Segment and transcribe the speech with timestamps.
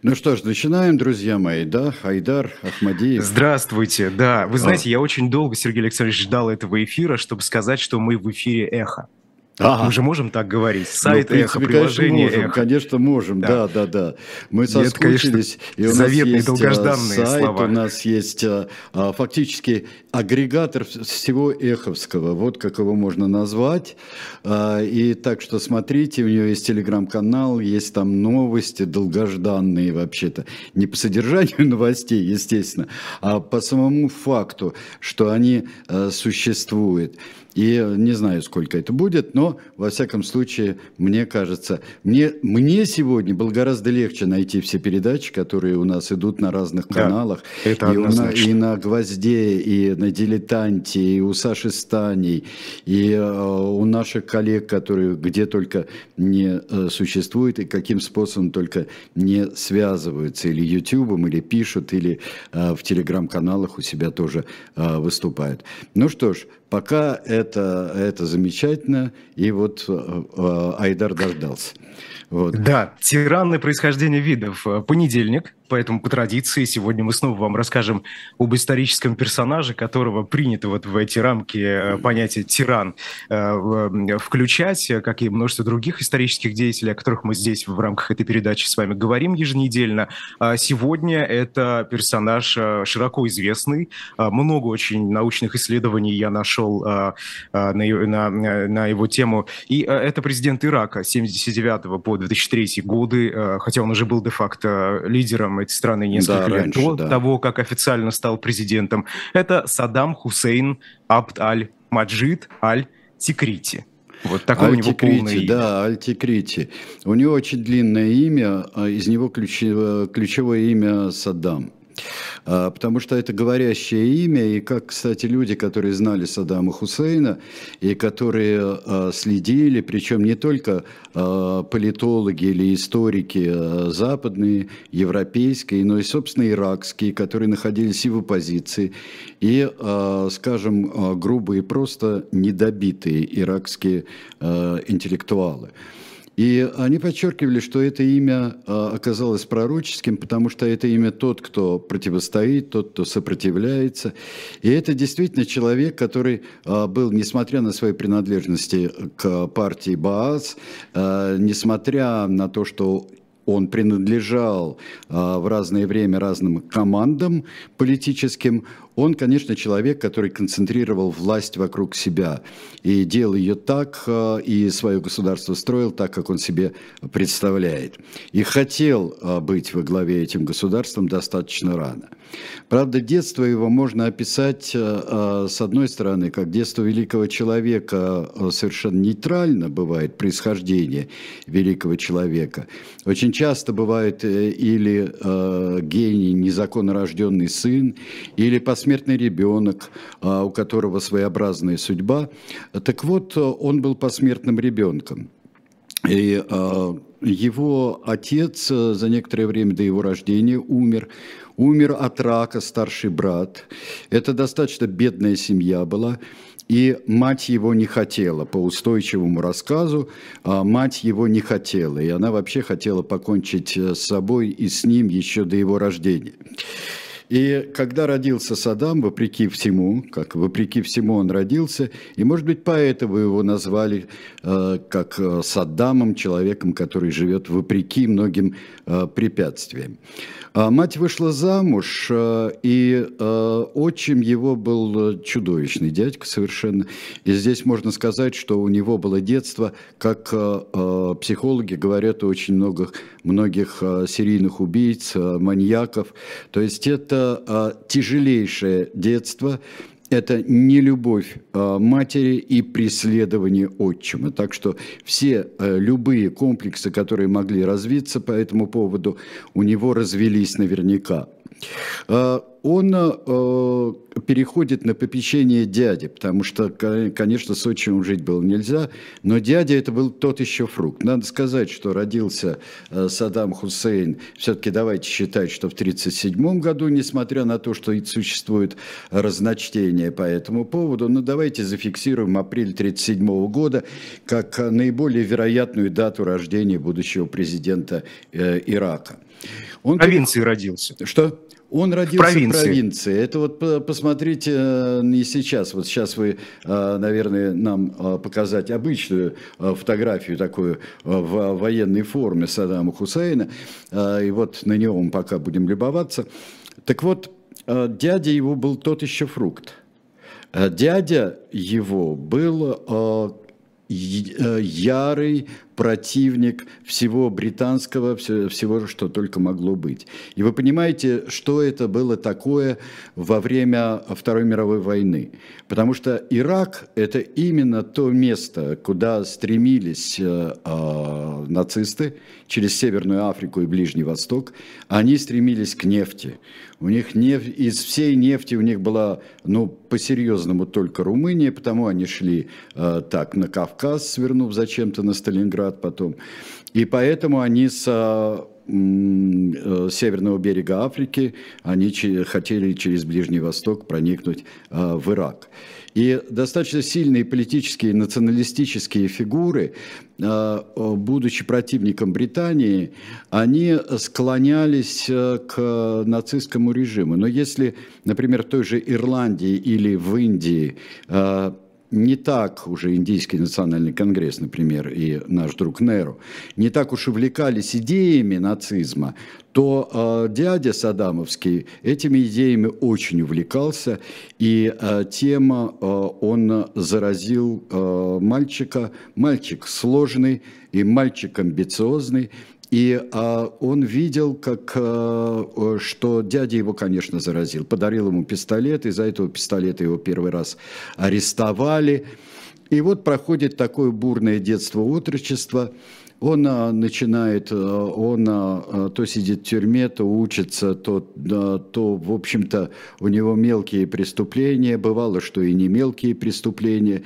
[0.00, 1.92] Ну что ж, начинаем, друзья мои, да?
[2.04, 3.24] Айдар Ахмадиев.
[3.24, 4.46] Здравствуйте, да.
[4.46, 4.90] Вы знаете, а.
[4.90, 9.08] я очень долго, Сергей Александрович, ждал этого эфира, чтобы сказать, что мы в эфире «Эхо».
[9.58, 9.84] Ага.
[9.84, 10.88] Мы же можем так говорить.
[10.88, 12.60] Сайт ну, Эхо, приложение конечно, можем, Эхо.
[12.60, 13.86] Конечно, можем, да, да, да.
[13.86, 14.14] да.
[14.50, 15.58] Мы соскучились.
[15.76, 17.64] Конечно, и у нас есть а, долгожданные сайт, слова.
[17.64, 23.96] у нас есть а, а, фактически агрегатор всего эховского, вот как его можно назвать.
[24.44, 30.46] А, и так что смотрите, у него есть телеграм-канал, есть там новости долгожданные вообще-то.
[30.74, 32.86] Не по содержанию новостей, естественно,
[33.20, 37.16] а по самому факту, что они а, существуют.
[37.58, 43.34] И не знаю, сколько это будет, но, во всяком случае, мне кажется, мне, мне сегодня
[43.34, 47.42] было гораздо легче найти все передачи, которые у нас идут на разных каналах.
[47.64, 52.44] Да, это и, на, и на «Гвозде», и на «Дилетанте», и у Саши Станей,
[52.86, 58.86] и э, у наших коллег, которые где только не э, существуют, и каким способом только
[59.16, 62.20] не связываются, или Ютубом, или пишут, или
[62.52, 64.44] э, в телеграм-каналах у себя тоже
[64.76, 65.64] э, выступают.
[65.96, 69.92] Ну что ж, Пока это, это замечательно, и вот э,
[70.36, 71.74] э, Айдар дождался.
[72.28, 72.54] Вот.
[72.56, 74.66] Да, тиранное происхождение видов.
[74.86, 78.02] Понедельник, Поэтому по традиции сегодня мы снова вам расскажем
[78.38, 82.94] об историческом персонаже, которого принято вот в эти рамки э, понятия тиран
[83.28, 88.24] э, включать, как и множество других исторических деятелей, о которых мы здесь в рамках этой
[88.24, 90.08] передачи с вами говорим еженедельно.
[90.38, 97.14] А сегодня это персонаж э, широко известный, много очень научных исследований я нашел на,
[97.52, 99.46] на, на его тему.
[99.68, 105.72] И это президент Ирака 79 по 2003 годы, хотя он уже был де-факто лидером этой
[105.72, 107.08] страны несколько да, лет раньше, до да.
[107.08, 109.06] того, как официально стал президентом.
[109.32, 110.78] Это Саддам Хусейн
[111.08, 113.84] Абд аль-Маджид аль-Тикрити.
[114.24, 115.48] Вот такое у него полное имя.
[115.48, 116.70] Да, Альтикрити.
[117.04, 121.72] У него очень длинное имя, а из него ключевое, ключевое имя Саддам.
[122.44, 127.38] А, потому что это говорящее имя, и как, кстати, люди, которые знали Саддама Хусейна,
[127.80, 136.02] и которые а, следили, причем не только а, политологи или историки западные, европейские, но и,
[136.02, 138.92] собственно, иракские, которые находились и в оппозиции,
[139.40, 139.68] и,
[140.30, 144.04] скажем, грубые, просто недобитые иракские
[144.40, 145.70] интеллектуалы.
[146.38, 151.80] И они подчеркивали, что это имя а, оказалось пророческим, потому что это имя тот, кто
[151.80, 154.12] противостоит, тот, кто сопротивляется.
[154.62, 160.56] И это действительно человек, который а, был, несмотря на свои принадлежности к партии Баас,
[160.94, 163.08] а, несмотря на то, что
[163.44, 164.76] он принадлежал
[165.08, 167.44] в разное время разным командам
[167.78, 168.66] политическим,
[168.98, 172.42] он, конечно, человек, который концентрировал власть вокруг себя
[172.82, 176.72] и делал ее так, э, и свое государство строил так, как он себе
[177.12, 177.96] представляет.
[178.32, 182.08] И хотел э, быть во главе этим государством достаточно рано.
[182.68, 189.68] Правда, детство его можно описать, э, с одной стороны, как детство великого человека совершенно нейтрально
[189.68, 191.08] бывает происхождение
[191.46, 192.66] великого человека.
[193.04, 195.12] Очень часто бывает или
[195.82, 197.94] гений, незаконно рожденный сын,
[198.36, 199.90] или посмертный посмертный ребенок,
[200.22, 202.30] а, у которого своеобразная судьба.
[202.72, 205.28] Так вот, он был посмертным ребенком.
[206.08, 211.08] И а, его отец за некоторое время до его рождения умер.
[211.58, 213.64] Умер от рака старший брат.
[214.08, 216.18] Это достаточно бедная семья была.
[216.70, 220.08] И мать его не хотела, по устойчивому рассказу,
[220.44, 221.98] а мать его не хотела.
[221.98, 226.32] И она вообще хотела покончить с собой и с ним еще до его рождения.
[227.28, 233.18] И когда родился Саддам, вопреки всему, как вопреки всему он родился, и, может быть, поэтому
[233.18, 234.06] его назвали
[234.42, 238.56] э, как э, Саддамом, человеком, который живет вопреки многим
[238.86, 239.98] э, препятствиям.
[240.54, 246.86] А мать вышла замуж, э, и э, отчим его был чудовищный дядька совершенно.
[247.24, 252.54] И здесь можно сказать, что у него было детство, как э, психологи говорят, у очень
[252.54, 252.92] многих,
[253.24, 256.14] многих серийных убийц, маньяков.
[256.50, 259.60] То есть это тяжелейшее детство,
[260.10, 264.30] это не любовь а, матери и преследование отчима.
[264.30, 269.18] Так что все э, любые комплексы, которые могли развиться по этому поводу,
[269.54, 271.28] у него развелись наверняка.
[272.62, 273.92] Он э,
[274.26, 278.90] переходит на попечение дяди, потому что, конечно, с отчимом жить было нельзя,
[279.22, 281.02] но дядя это был тот еще фрукт.
[281.04, 282.58] Надо сказать, что родился
[282.90, 288.76] э, Саддам Хусейн, все-таки давайте считать, что в 1937 году, несмотря на то, что существует
[289.10, 293.84] разночтение по этому поводу, но давайте зафиксируем апрель 1937 года
[294.26, 298.02] как наиболее вероятную дату рождения будущего президента
[298.32, 299.18] э, Ирака.
[299.82, 300.94] Он в провинции родился.
[301.04, 301.38] Что?
[301.70, 302.58] Он родился в провинции.
[302.58, 303.18] в провинции.
[303.18, 305.74] Это вот посмотрите э, не сейчас.
[305.74, 312.92] Вот сейчас вы, э, наверное, нам э, показать обычную фотографию такую в военной форме Саддама
[312.92, 313.48] Хусейна.
[313.92, 316.26] И вот на него мы пока будем любоваться.
[316.84, 317.30] Так вот,
[317.66, 319.74] дядя его был тот еще фрукт.
[320.54, 323.36] Дядя его был
[323.88, 325.48] ярый
[325.78, 330.08] противник всего британского, всего, что только могло быть.
[330.34, 332.78] И вы понимаете, что это было такое
[333.14, 335.30] во время Второй мировой войны.
[335.68, 342.16] Потому что Ирак– это именно то место, куда стремились э, э, нацисты
[342.48, 344.52] через Северную Африку и Ближний Восток.
[344.88, 346.40] Они стремились к нефти.
[346.80, 352.06] У них нефть, из всей нефти у них была, ну, по-серьезному только Румыния, потому они
[352.06, 356.14] шли э, так на Кавказ, свернув зачем-то на Сталинград, потом.
[356.74, 358.38] И поэтому они с э,
[359.90, 361.90] северного берега Африки, они
[362.24, 365.48] хотели через Ближний Восток проникнуть э, в Ирак.
[365.98, 369.72] И достаточно сильные политические националистические фигуры,
[370.20, 372.92] э, будучи противником Британии,
[373.30, 377.16] они склонялись к нацистскому режиму.
[377.16, 377.74] Но если,
[378.04, 380.76] например, в той же Ирландии или в Индии
[381.90, 386.18] не так уже Индийский национальный конгресс, например, и наш друг Неру,
[386.56, 389.14] не так уж увлекались идеями нацизма,
[389.52, 394.00] то э, дядя Садамовский этими идеями очень увлекался,
[394.38, 400.42] и э, тема э, он заразил э, мальчика, мальчик сложный
[400.72, 402.30] и мальчик амбициозный,
[402.70, 407.64] и а, он видел, как, а, что дядя его, конечно, заразил.
[407.64, 410.56] Подарил ему пистолет, из-за этого пистолета его первый раз
[410.96, 412.06] арестовали.
[412.70, 415.72] И вот проходит такое бурное детство, отрочество.
[416.20, 421.94] Он а, начинает, а, он а, то сидит в тюрьме, то учится, то, а, то,
[421.94, 424.76] в общем-то, у него мелкие преступления.
[424.76, 427.02] Бывало, что и не мелкие преступления.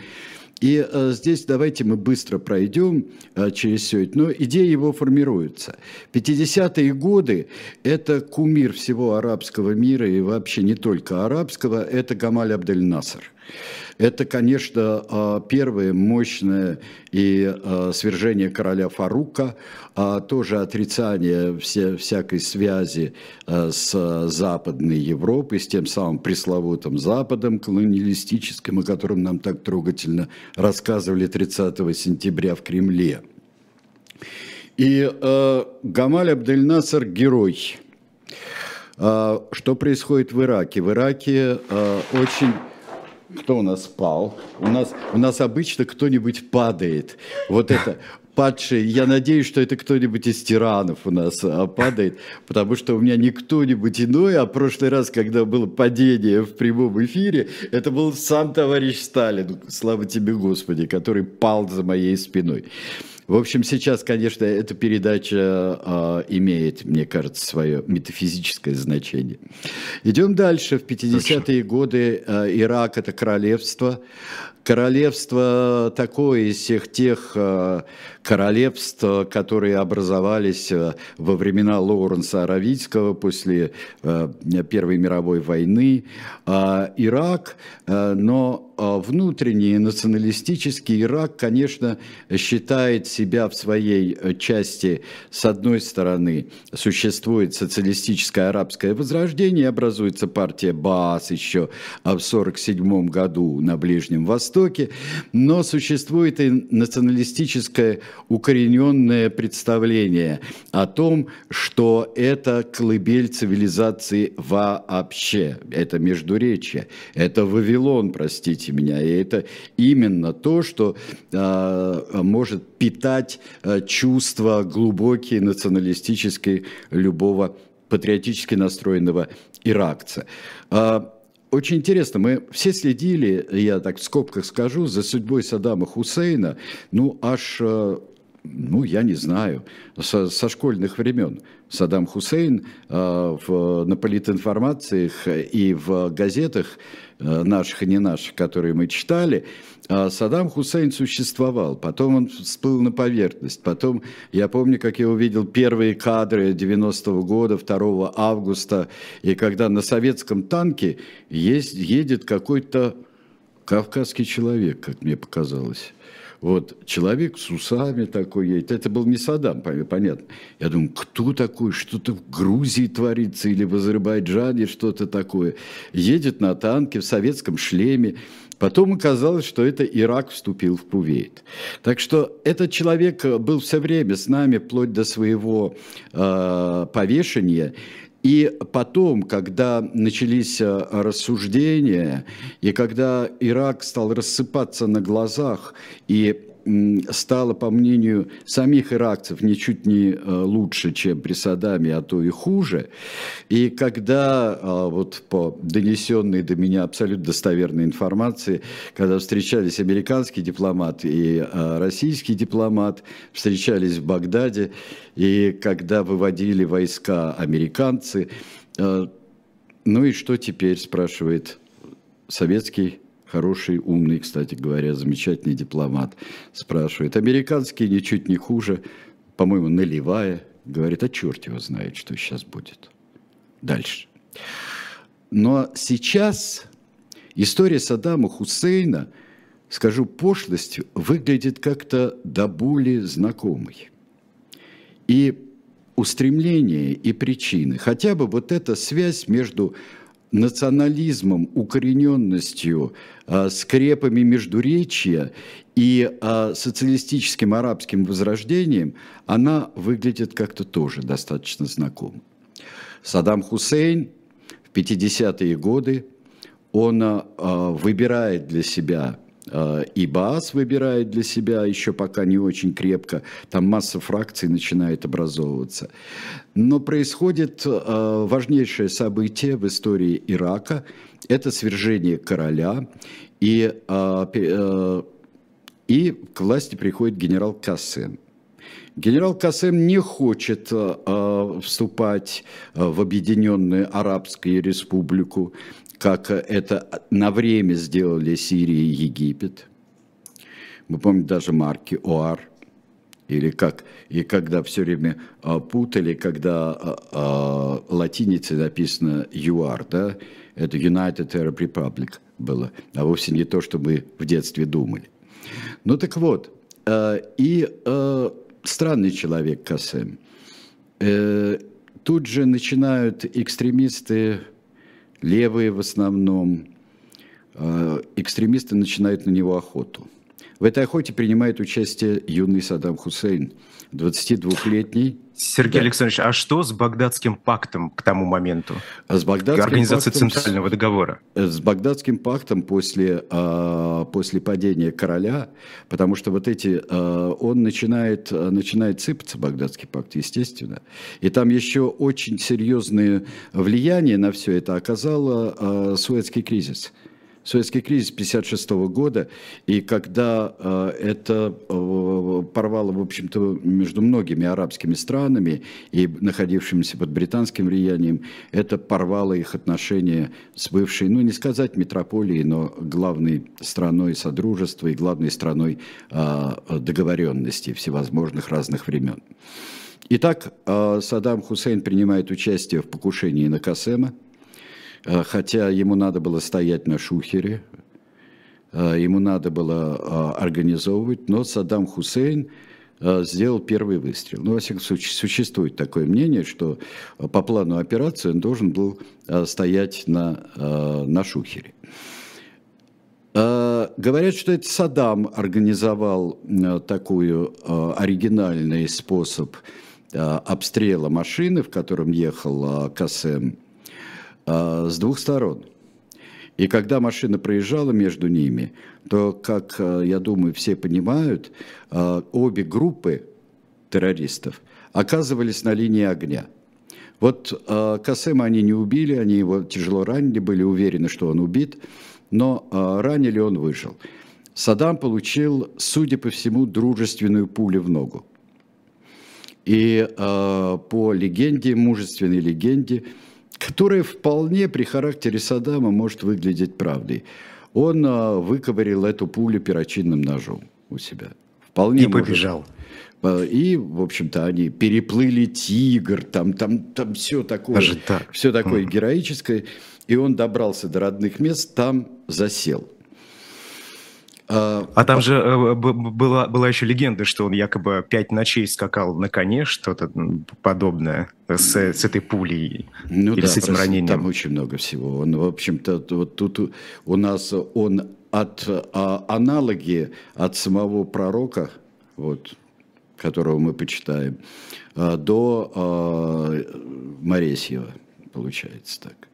[0.63, 4.17] И э, здесь давайте мы быстро пройдем э, через все это.
[4.17, 5.75] Но идея его формируется.
[6.13, 7.49] 50-е годы–
[7.83, 13.32] это кумир всего арабского мира и вообще не только арабского– это Гамаль Абдель-Наср.
[13.99, 16.79] Это, конечно, а, первое мощное
[17.11, 19.57] и а, свержение короля Фарука,
[19.95, 23.15] а тоже отрицание все, всякой связи
[23.47, 31.27] с Западной Европой, с тем самым пресловутым Западом колониалистическим, о котором нам так трогательно рассказывали
[31.27, 33.23] 30 сентября в Кремле.
[34.77, 37.77] И э, Гамаль Абдель-Насар– герой.
[38.97, 40.81] Э, что происходит в Ираке?
[40.81, 42.53] В Ираке э, очень
[43.37, 44.39] кто у нас спал?
[44.59, 47.19] У нас, у нас обычно кто-нибудь падает.
[47.49, 47.99] Вот это
[48.35, 53.01] падший, я надеюсь, что это кто-нибудь из тиранов у нас а, падает, потому что у
[53.01, 58.13] меня не кто-нибудь иной, а прошлый раз, когда было падение в прямом эфире, это был
[58.15, 62.65] сам товарищ Сталин, слава тебе Господи, который пал за моей спиной.
[63.29, 65.37] В общем, сейчас, конечно, эта передача
[65.81, 69.39] э, имеет, мне кажется, свое метафизическое значение.
[70.03, 70.79] Идем дальше.
[70.79, 74.01] В 50-е годы э, Ирак– это королевство.
[74.65, 77.83] Королевство такое из всех тех э,
[78.23, 83.73] королевств, которые образовались э, во времена Лоуренса Аравийского после
[84.03, 84.29] э,
[84.69, 86.05] Первой мировой войны.
[86.47, 87.57] А Ирак,
[87.87, 91.99] но внутренний националистический Ирак, конечно,
[92.37, 101.31] считает себя в своей части, с одной стороны, существует социалистическое арабское возрождение, образуется партия Баас
[101.31, 101.69] еще
[102.03, 104.91] в 1947 году на Ближнем Востоке,
[105.33, 110.41] но существует и националистическое укорененное представление
[110.71, 119.45] о том, что это колыбель цивилизации вообще, это Междуречье, это Вавилон, простите меня, и это
[119.77, 120.97] именно то, что
[121.31, 127.57] э, может питать э, чувства глубокие националистические любого
[127.89, 129.29] патриотически настроенного
[129.65, 130.27] иракца.
[130.71, 131.13] А,
[131.53, 136.57] очень интересно, мы все следили, я так в скобках скажу, за судьбой Саддама Хусейна,
[136.91, 137.61] ну, аж
[138.45, 139.65] ну, я не знаю,
[140.01, 141.41] со, со школьных времен.
[141.69, 148.75] Саддам Хусейн э, в, на политинформациях и в газетах э, наших и не наших, которые
[148.75, 149.45] мы читали,
[149.89, 151.77] э, Саддам Хусейн существовал.
[151.77, 153.63] Потом он всплыл на поверхность.
[153.63, 154.03] Потом,
[154.33, 158.89] я помню, как я увидел первые кадры 90-го года, 2 августа,
[159.23, 160.99] и когда на советском танке
[161.31, 162.97] есть, едет какой-то
[163.65, 165.93] кавказский человек, как мне показалось.
[166.43, 168.73] Вот человек с усами такой едет.
[168.73, 170.27] Это был не Саддам, понятно.
[170.59, 175.55] Я думаю, кто такой, что-то в Грузии творится или в Азербайджане что-то такое.
[175.93, 178.17] Едет на танке в советском шлеме.
[178.59, 181.45] Потом оказалось, что это Ирак вступил в Кувейт.
[181.83, 185.77] Так что этот человек был все время с нами, вплоть до своего
[186.13, 187.75] э, повешения.
[188.23, 192.25] И потом, когда начались э, рассуждения,
[192.61, 195.75] и когда Ирак стал рассыпаться на глазах,
[196.07, 196.52] и
[197.11, 202.29] стало, по мнению самих иракцев, ничуть не э, лучше, чем при Саддаме, а то и
[202.29, 202.89] хуже.
[203.49, 208.63] И когда, э, вот по донесенной до меня абсолютно достоверной информации,
[208.95, 213.03] когда встречались американский дипломат и э, российский дипломат,
[213.33, 214.73] встречались в Багдаде,
[215.17, 218.29] и когда выводили войска американцы,
[218.79, 221.59] ну и что теперь, спрашивает
[222.29, 223.02] советский
[223.33, 226.15] хороший, умный, кстати говоря, замечательный дипломат,
[226.53, 227.17] спрашивает.
[227.17, 228.83] Американский ничуть не хуже,
[229.39, 232.91] по-моему, наливая, говорит, а черт его знает, что сейчас будет.
[233.63, 234.07] Дальше.
[235.31, 236.67] Но сейчас
[237.35, 239.09] история Саддама Хусейна,
[239.71, 243.91] скажу пошлостью, выглядит как-то до боли знакомой.
[245.09, 245.49] И
[245.97, 249.75] устремления и причины, хотя бы вот эта связь между
[250.33, 252.95] национализмом, укорененностью,
[253.27, 255.33] а, скрепами междуречия
[255.77, 258.95] и а, социалистическим арабским возрождением,
[259.27, 262.21] она выглядит как-то тоже достаточно знакомо.
[263.03, 264.11] Саддам Хусейн
[264.65, 266.07] в 50-е годы,
[266.73, 269.19] он а, выбирает для себя
[269.95, 275.91] и БАС выбирает для себя еще пока не очень крепко, там масса фракций начинает образовываться.
[276.55, 280.85] Но происходит э, важнейшее событие в истории Ирака,
[281.29, 282.89] это свержение короля,
[283.41, 285.03] и, э,
[285.89, 288.19] и к власти приходит генерал Кассен.
[288.95, 292.45] Генерал Касем не хочет э, вступать
[292.75, 295.55] в Объединенную Арабскую Республику
[296.03, 299.67] как это на время сделали Сирия и Египет.
[300.89, 302.41] Мы помним даже марки ОАР,
[303.29, 310.17] или как, и когда все время а, путали, когда а, а, латиницей написано ЮАР, да,
[310.57, 315.09] это United Arab Republic было, а вовсе не то, что мы в детстве думали.
[315.85, 316.51] Ну так вот,
[316.85, 320.19] а, и а, странный человек Касем.
[320.99, 321.59] А,
[322.03, 324.41] тут же начинают экстремисты
[325.23, 326.67] левые в основном,
[327.55, 330.07] э, экстремисты начинают на него охоту.
[330.63, 333.53] В этой охоте принимает участие юный Саддам Хусейн,
[333.93, 335.19] 22-летний.
[335.35, 335.81] Сергей да.
[335.81, 338.75] Александрович, а что с Багдадским пактом к тому моменту?
[339.09, 341.19] А с Багдадским Организация пактом, Центрального договора.
[341.35, 345.49] С Багдадским пактом после, а, после падения короля,
[345.89, 350.81] потому что вот эти, а, он начинает, начинает сыпаться, Багдадский пакт, естественно.
[351.21, 356.93] И там еще очень серьезное влияние на все это оказало Суэцкий кризис–
[357.45, 359.29] Советский кризис 1956 года,
[359.67, 367.11] и когда э, это э, порвало, в общем-то, между многими арабскими странами и находившимися под
[367.11, 368.23] британским влиянием,
[368.53, 374.95] это порвало их отношения с бывшей, ну не сказать метрополией, но главной страной Содружества и
[374.95, 375.79] главной страной
[376.11, 379.21] э, договоренности всевозможных разных времен.
[380.11, 384.13] Итак, э, Саддам Хусейн принимает участие в покушении на Касема–
[385.05, 387.63] хотя ему надо было стоять на шухере,
[388.73, 392.49] э, ему надо было э, организовывать, но Саддам Хусейн
[393.01, 394.43] сделал первый выстрел.
[394.45, 396.79] Ну, во всяком случае, существует такое мнение, что
[397.19, 398.97] по плану операции он должен был
[399.45, 401.75] стоять на, на шухере.
[403.35, 406.39] Говорят, что это Саддам организовал
[406.87, 409.57] такой оригинальный способ
[410.13, 413.57] обстрела машины, в котором ехал Касем
[414.47, 415.65] а, с двух сторон.
[416.57, 418.73] И когда машина проезжала между ними,
[419.09, 421.53] то, как а, я думаю, все понимают,
[421.91, 423.27] а, обе группы
[423.91, 426.47] террористов оказывались на линии огня.
[427.21, 427.63] Вот
[428.03, 431.79] Касема они не убили, они его тяжело ранили, были уверены, что он убит,
[432.33, 433.97] но ранили он выжил.
[434.55, 438.27] Саддам получил, судя по всему, дружественную пулю в ногу.
[439.65, 443.05] И э, по легенде, мужественной легенде,
[443.67, 447.25] которая вполне при характере Саддама может выглядеть правдой,
[447.75, 451.29] он э, выковырил эту пулю перочинным ножом у себя.
[451.61, 452.27] Вполне и может.
[452.27, 452.67] побежал.
[453.23, 458.31] Э, и, в общем-то, они переплыли тигр, там, там, там все такое, Даже так.
[458.33, 459.65] все такое героическое.
[460.09, 462.89] И он добрался до родных мест, там засел.
[464.55, 469.15] А, а там же э, была, была еще легенда, что он якобы пять ночей скакал
[469.15, 470.11] на коне, что-то
[470.61, 474.09] подобное с, с этой пулей ну или да, с этим ранением.
[474.09, 475.21] Там очень много всего.
[475.21, 476.75] Он, в общем-то, вот тут
[477.07, 481.71] у нас он от а, аналоги от самого пророка,
[482.19, 482.55] вот,
[483.17, 484.37] которого мы почитаем,
[484.95, 486.63] а, до а,
[487.23, 487.95] Моресьева,
[488.35, 489.29] получается так.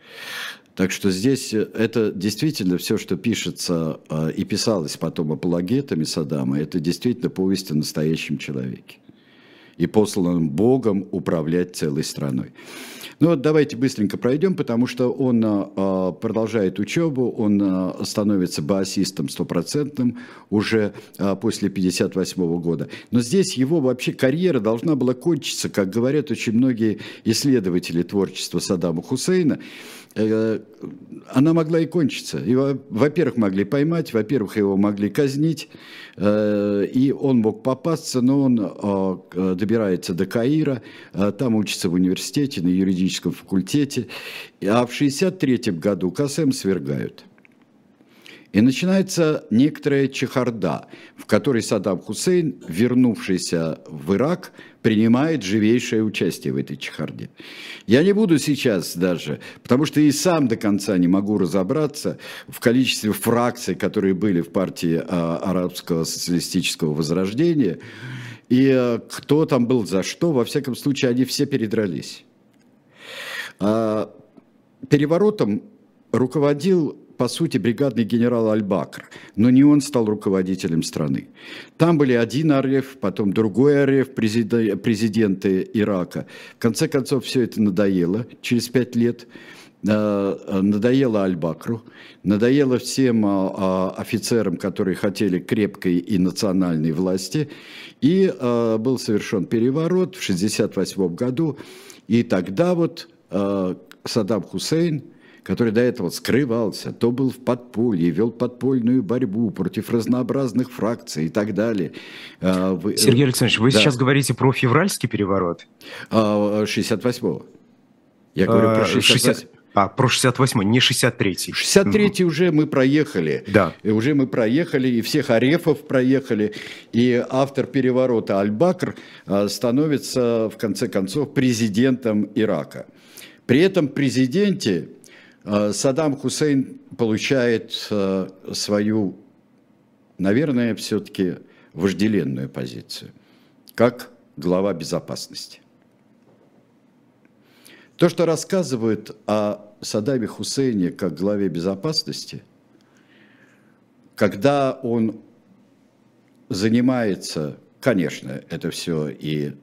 [0.78, 6.60] Так что здесь э, это действительно все, что пишется э, и писалось потом апологетами Саддама,
[6.60, 8.98] это действительно повесть о настоящем человеке
[9.76, 12.52] и посланном Богом управлять целой страной.
[13.20, 19.28] Ну вот давайте быстренько пройдем, потому что он а, продолжает учебу, он а, становится басистом
[19.28, 20.18] стопроцентным
[20.50, 22.88] уже а, после 58 года.
[23.10, 29.02] Но здесь его вообще карьера должна была кончиться, как говорят очень многие исследователи творчества Саддама
[29.02, 29.58] Хусейна.
[30.18, 30.58] Э,
[31.32, 32.38] она могла и кончиться.
[32.38, 35.68] Его, во-первых, могли поймать, во-первых, его могли казнить,
[36.16, 40.82] э, и он мог попасться, но он э, добирается до Каира,
[41.38, 44.08] там учится в университете, на юридическом факультете,
[44.62, 47.24] а в 1963 году Касем свергают.
[48.52, 50.86] И начинается некоторая чехарда,
[51.16, 57.28] в которой Саддам Хусейн, вернувшийся в Ирак, принимает живейшее участие в этой чехарде.
[57.86, 62.58] Я не буду сейчас даже, потому что и сам до конца не могу разобраться в
[62.60, 67.80] количестве фракций, которые были в партии а, арабского социалистического возрождения,
[68.48, 72.24] и а, кто там был за что, во всяком случае, они все передрались.
[73.60, 74.10] А,
[74.88, 75.62] переворотом
[76.12, 81.26] руководил по сути, бригадный генерал Аль-Бакр, но не он стал руководителем страны.
[81.76, 86.26] Там были один Ареф, потом другой Ареф, президенты Ирака.
[86.56, 89.26] В конце концов, все это надоело через пять лет.
[89.86, 91.82] Э, надоело Аль-Бакру,
[92.22, 97.48] надоело всем а, а, офицерам, которые хотели крепкой и национальной власти.
[98.00, 101.58] И э, был совершен переворот в 1968 году.
[102.06, 105.02] И тогда вот э, Саддам Хусейн–
[105.48, 111.28] который до этого скрывался, то был в подполье, вел подпольную борьбу против разнообразных фракций и
[111.30, 111.92] так далее.
[112.42, 113.78] А, Сергей Александрович, вы да.
[113.78, 115.66] сейчас говорите про февральский переворот?
[116.10, 117.46] 68-го.
[117.46, 117.58] А,
[118.34, 119.50] Я говорю про 68 60...
[119.72, 121.52] А, про 68-й, не 63-й.
[121.52, 123.42] 63-й уже мы проехали.
[123.46, 123.72] Да.
[123.82, 126.52] И уже мы проехали, и всех Арефов проехали.
[126.92, 132.84] И автор переворота Аль-Бакр а, становится, в конце концов, президентом Ирака.
[133.46, 134.88] При этом президенте
[135.44, 139.16] Саддам Хусейн получает э, свою,
[140.18, 141.36] наверное, все-таки
[141.72, 143.12] вожделенную позицию,
[143.74, 145.60] как глава безопасности.
[147.96, 152.42] То, что рассказывают о Саддаме Хусейне как главе безопасности,
[154.14, 155.20] когда он
[156.48, 159.54] занимается, конечно, это все и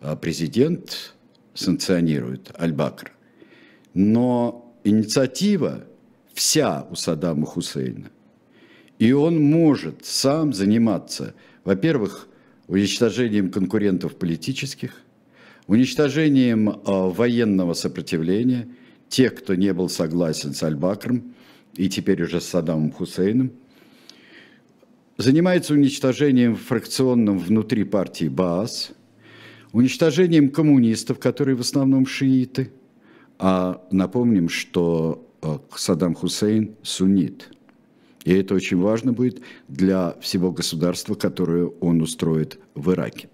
[0.00, 1.14] э, президент
[1.54, 3.12] санкционирует, Аль-Бакр,
[3.94, 5.84] но инициатива
[6.34, 8.10] вся у Саддама Хусейна.
[8.98, 12.28] И он может сам заниматься, во-первых,
[12.66, 15.02] уничтожением конкурентов политических,
[15.66, 18.68] уничтожением э, военного сопротивления,
[19.08, 21.34] тех, кто не был согласен с Аль-Бакром
[21.74, 23.52] и теперь уже с Саддамом Хусейном,
[25.16, 28.90] занимается уничтожением фракционным внутри партии Баас,
[29.72, 32.70] уничтожением коммунистов, которые в основном шииты–
[33.38, 37.50] а напомним, что э, Саддам Хусейн суннит.
[38.24, 43.28] И это очень важно будет для всего государства, которое он устроит в Ираке.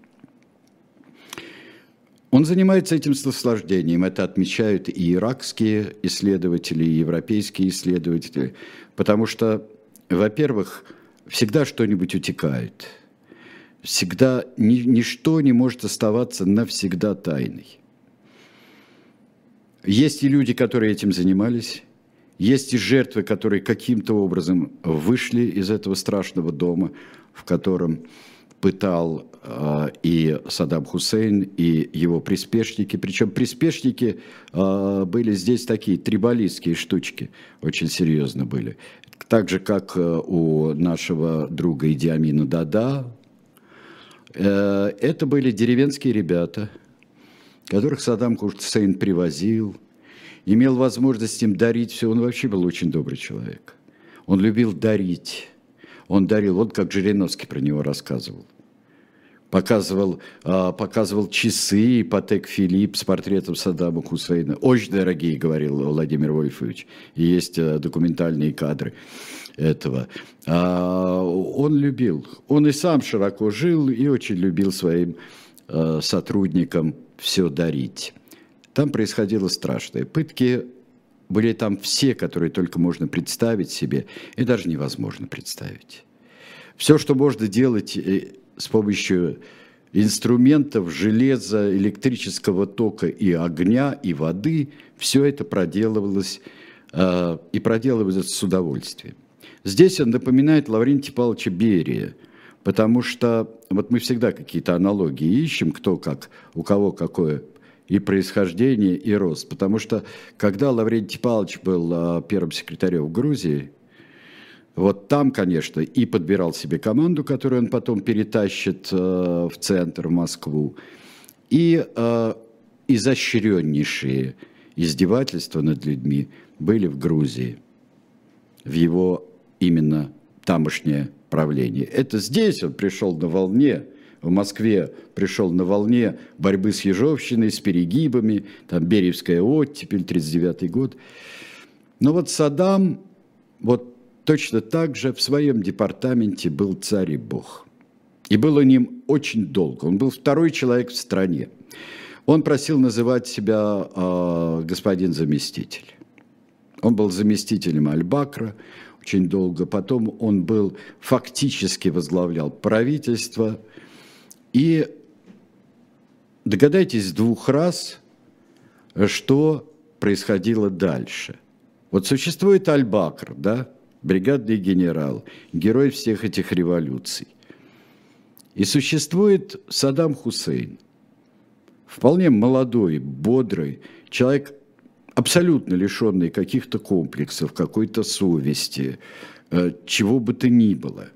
[2.31, 8.55] Он занимается этим наслаждением, это отмечают и иракские исследователи, и европейские исследователи,
[8.97, 9.67] потому что,
[10.11, 10.85] во-первых,
[11.29, 12.89] всегда что-нибудь утекает,
[13.83, 17.79] всегда ничто не может оставаться навсегда тайной.
[19.85, 21.83] Есть и люди, которые этим занимались,
[22.39, 26.91] есть и жертвы, которые каким-то образом вышли из этого страшного дома,
[27.33, 28.01] в котором
[28.61, 32.97] пытал э, и Саддам Хусейн, и его приспешники.
[32.97, 34.21] Причем приспешники
[34.53, 38.79] э, были здесь такие трибалистские штучки, очень серьезно были.
[39.29, 43.07] Так же, как э, у нашего друга Идиамина Дада,
[44.35, 46.71] Э, это были деревенские ребята,
[47.67, 49.77] которых Саддам Хусейн привозил,
[50.45, 52.11] имел возможность им дарить все.
[52.11, 53.75] Он вообще был очень добрый человек.
[54.27, 55.49] Он любил дарить.
[56.09, 58.47] Он дарил, вот как Жириновский про него рассказывал
[59.55, 64.57] показывал, а, показывал часы Патек Филипп с портретом Саддама Хусейна.
[64.57, 66.89] Очень дорогие, говорил Владимир Вольфович.
[67.15, 68.95] И есть э, документальные кадры
[69.57, 70.09] этого.
[70.49, 72.27] А, он любил.
[72.49, 75.15] Он и сам широко жил и очень любил своим
[75.69, 78.13] э, сотрудникам все дарить.
[78.75, 80.05] Там происходило страшное.
[80.05, 80.67] Пытки
[81.31, 84.05] были там все, которые только можно представить себе,
[84.37, 86.05] и даже невозможно представить.
[86.77, 89.41] Все, что можно делать э, с помощью
[89.95, 96.43] инструментов железа, электрического тока и огня, и воды, все это проделывалось
[96.93, 99.15] э, и проделывалось с удовольствием.
[99.65, 102.15] Здесь он напоминает Лаврентия Павловича Берия,
[102.65, 107.43] потому что вот мы всегда какие-то аналогии ищем, кто как, у кого какое
[107.87, 109.49] и происхождение, и рост.
[109.49, 110.03] Потому что
[110.39, 113.71] когда Лаврентий Павлович был э, первым секретарем в Грузии,
[114.75, 120.11] вот там, конечно, и подбирал себе команду, которую он потом перетащит э, в центр, в
[120.11, 120.75] Москву,
[121.51, 122.35] и э,
[122.89, 124.35] изощреннейшие
[124.77, 127.59] издевательства над людьми были в Грузии,
[128.65, 129.29] в его
[129.61, 130.11] именно
[130.45, 131.85] тамошнее правление.
[131.85, 133.87] Это здесь он пришел на волне,
[134.23, 140.97] в Москве пришел на волне борьбы с Ежовщиной, с перегибами, там Беревская оттепель, 39 год.
[141.99, 143.01] Но вот Саддам,
[143.59, 147.67] вот точно так же в своем департаменте был царь и бог.
[148.29, 149.87] И был он ним очень долго.
[149.87, 151.49] Он был второй человек в стране.
[152.27, 155.97] Он просил называть себя э, господин заместитель.
[156.81, 158.55] Он был заместителем Аль-Бакра
[159.05, 159.67] очень долго.
[159.67, 163.61] Потом он был фактически возглавлял правительство.
[164.53, 164.89] И
[166.45, 168.01] догадайтесь двух раз,
[169.07, 171.39] что происходило дальше.
[171.91, 173.69] Вот существует Аль-Бакр, да,
[174.03, 177.29] бригадный генерал, герой всех этих революций.
[178.55, 180.79] И существует Саддам Хусейн,
[181.87, 184.55] вполне молодой, бодрый, человек,
[185.15, 188.99] абсолютно лишенный каких-то комплексов, какой-то совести,
[189.51, 191.09] э, чего бы то ни было.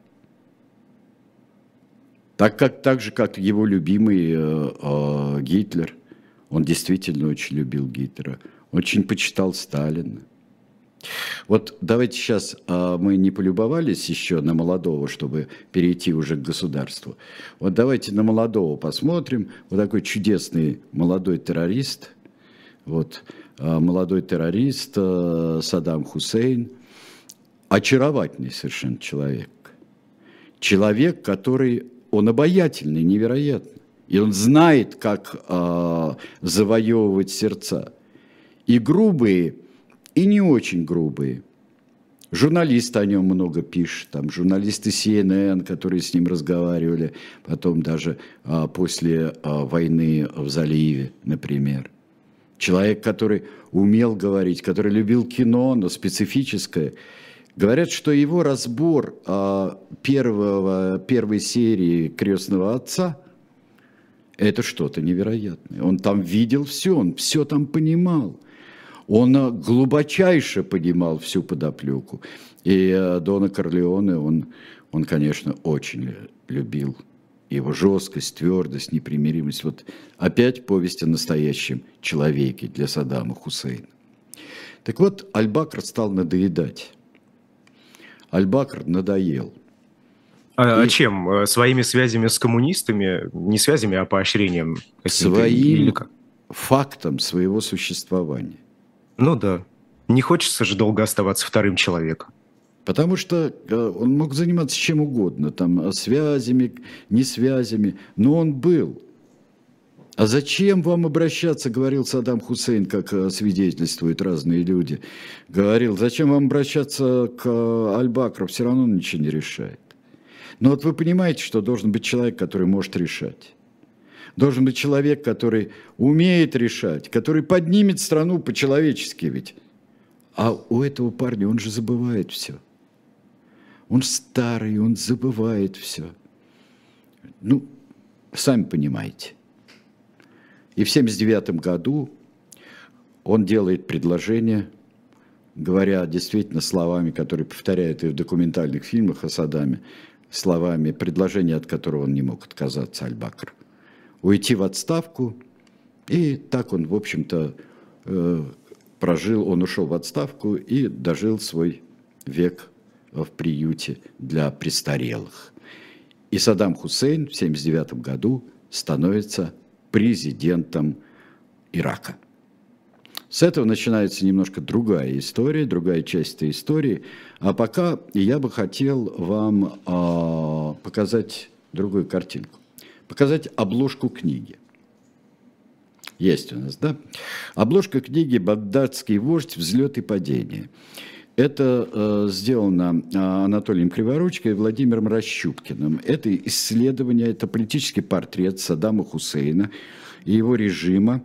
[2.37, 5.95] Так, как, так же, как его любимый э, э, Гитлер,
[6.51, 8.39] он действительно очень любил Гитлера,
[8.71, 10.21] очень почитал Сталина.
[11.47, 17.17] Вот давайте сейчас а, мы не полюбовались еще на молодого, чтобы перейти уже к государству.
[17.61, 19.51] Вот давайте на молодого посмотрим.
[19.71, 22.11] Вот такой чудесный молодой террорист.
[22.89, 23.23] Вот
[23.59, 26.71] а, молодой террорист а, Саддам Хусейн.
[27.69, 29.51] Очаровательный совершенно человек.
[30.59, 33.71] Человек, который, он обаятельный, невероятно.
[34.09, 37.93] И он знает, как а, завоевывать сердца.
[38.67, 39.57] И грубые
[40.15, 41.43] и не очень грубые.
[42.31, 48.67] Журналисты о нем много пишут, там журналисты CNN, которые с ним разговаривали, потом даже а,
[48.67, 51.91] после а, войны в заливе, например.
[52.59, 56.95] Человек, который умел говорить, который любил кино, но специфическое.
[57.57, 63.19] Говорят, что его разбор а, первого, первой серии «Крестного отца»–
[64.37, 65.83] это что-то невероятное.
[65.83, 68.39] Он там видел все, он все там понимал–
[69.09, 72.21] он э, глубочайше понимал всю подоплеку.
[72.63, 74.47] И э, Дона Корлеоне он,
[74.93, 76.15] он, конечно, очень
[76.49, 76.97] любил
[77.51, 79.65] его жесткость, твердость, непримиримость.
[79.65, 79.85] Вот
[80.19, 83.87] опять повесть о настоящем человеке для Саддама Хусейна.
[84.85, 86.93] Так вот, Аль-Бакр стал надоедать.
[88.33, 89.53] Аль-Бакр надоел.
[90.57, 90.89] А, и...
[90.89, 91.29] чем?
[91.31, 93.31] Э, своими связями с коммунистами?
[93.33, 94.77] Не связями, а поощрением?
[95.07, 95.95] Своим
[96.51, 98.59] фактом своего существования.
[99.17, 99.65] Ну да.
[100.09, 102.33] Не хочется же долго оставаться вторым человеком.
[102.89, 106.73] Потому что э, он мог заниматься чем угодно, там, э, связями,
[107.11, 109.03] не связями, но он был.
[110.17, 115.01] А зачем вам обращаться, говорил Саддам Хусейн, как э, свидетельствуют разные люди.
[115.51, 119.81] Говорил, зачем вам обращаться к Аль-Бакру, все равно он ничего не решает.
[120.59, 123.55] Но вот вы понимаете, что должен быть человек, который может решать.
[124.37, 129.57] Должен быть человек, который умеет решать, который поднимет страну по-человечески ведь.
[130.37, 132.55] А у этого парня он же забывает все.
[133.89, 136.11] Он старый, он забывает все.
[137.41, 137.65] Ну,
[138.33, 139.35] сами понимаете.
[140.77, 142.11] И в 1979 году
[143.25, 144.71] он делает предложение,
[145.55, 149.81] говоря действительно словами, которые повторяют и в документальных фильмах о Саддаме,
[150.31, 153.55] словами, предложение, от которого он не мог отказаться, Аль-Бакр.
[154.23, 155.37] Уйти в отставку,
[156.07, 157.55] и так он, в общем-то,
[158.05, 158.45] э,
[159.01, 161.83] прожил, он ушел в отставку и дожил свой
[162.27, 162.69] век
[163.13, 165.53] в приюте для престарелых.
[166.31, 169.55] И Саддам Хусейн в 1979 году становится
[169.91, 170.99] президентом
[171.73, 172.17] Ирака.
[173.31, 177.05] С этого начинается немножко другая история, другая часть этой истории.
[177.41, 182.59] А пока я бы хотел вам э, показать другую картинку.
[183.07, 184.57] Показать обложку книги.
[186.19, 186.97] Есть у нас, да?
[187.55, 189.57] Обложка книги «Багдадский вождь.
[189.57, 190.69] Взлет и падение».
[191.39, 196.01] Это э, сделано э, Анатолием Криворучкой и Владимиром Расщупкиным.
[196.05, 199.71] Это исследование, это политический портрет Саддама Хусейна
[200.25, 201.23] и его режима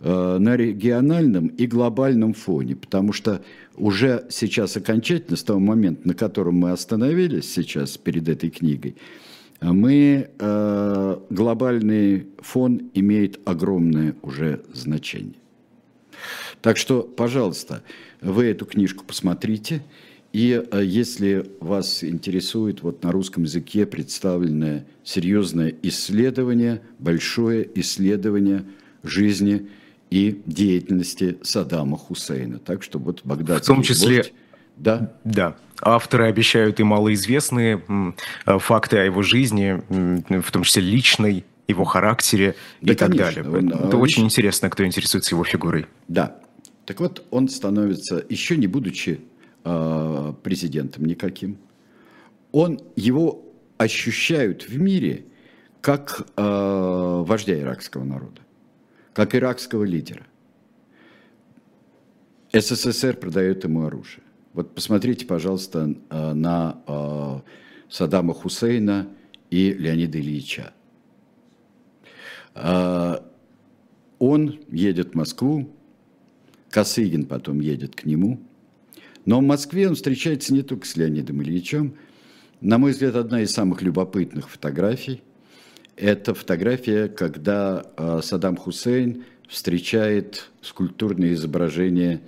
[0.00, 3.40] э, на региональном и глобальном фоне, потому что
[3.76, 8.96] уже сейчас окончательно, с того момента, на котором мы остановились сейчас перед этой книгой,
[9.60, 15.36] мы, э, глобальный фон имеет огромное уже значение.
[16.62, 17.82] Так что, пожалуйста,
[18.22, 19.82] вы эту книжку посмотрите.
[20.32, 28.64] И э, если вас интересует вот на русском языке представленное серьезное исследование, большое исследование
[29.02, 29.68] жизни
[30.10, 32.58] и деятельности Саддама Хусейна.
[32.58, 34.24] Так что вот Багдадский В том числе...
[34.78, 35.12] Да?
[35.24, 35.56] Да.
[35.82, 37.82] Авторы обещают и малоизвестные
[38.46, 39.82] э, факты о его жизни,
[40.28, 43.58] в том числе личной, его характере да, и конечно, так далее.
[43.58, 45.86] Он, Это он, очень интересно, кто интересуется его фигурой.
[46.08, 46.36] Да.
[46.92, 49.22] Так вот, он становится, еще не будучи
[49.64, 51.56] э, президентом никаким,
[52.50, 55.24] он, его ощущают в мире
[55.80, 58.42] как э, вождя иракского народа,
[59.14, 60.26] как иракского лидера.
[62.52, 64.24] СССР продает ему оружие.
[64.52, 67.40] Вот посмотрите, пожалуйста, э, на э,
[67.88, 69.08] Саддама Хусейна
[69.48, 70.74] и Леонида Ильича.
[72.54, 73.16] Э,
[74.18, 75.74] он едет в Москву,
[76.72, 78.40] Косыгин потом едет к нему.
[79.24, 81.94] Но в Москве он встречается не только с Леонидом Ильичем.
[82.60, 85.22] На мой взгляд, одна из самых любопытных фотографий–
[85.96, 92.22] это фотография, когда э, Саддам Хусейн встречает скульптурное изображение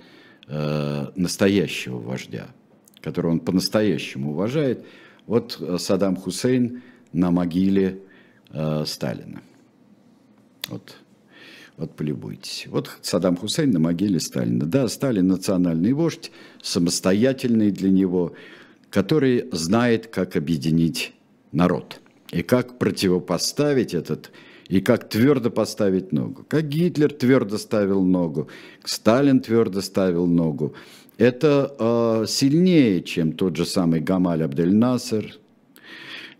[0.47, 2.47] э, настоящего вождя,
[3.01, 4.85] которого он по-настоящему уважает.
[5.25, 7.99] Вот э, Саддам Хусейн на могиле
[8.85, 9.41] Сталина.
[10.69, 10.97] Вот
[11.77, 12.67] вот полюбуйтесь.
[12.67, 14.65] Вот Саддам Хусейн на могиле Сталина.
[14.65, 18.33] Да, Сталин национальный вождь, самостоятельный для него,
[18.89, 21.13] который знает, как объединить
[21.51, 21.99] народ.
[22.31, 24.31] И как противопоставить этот,
[24.67, 26.45] и как твердо поставить ногу.
[26.47, 28.49] Как Гитлер твердо ставил ногу,
[28.83, 30.73] Сталин твердо ставил ногу.
[31.17, 35.37] Это э, сильнее, чем тот же самый Гамаль Абдель Насер.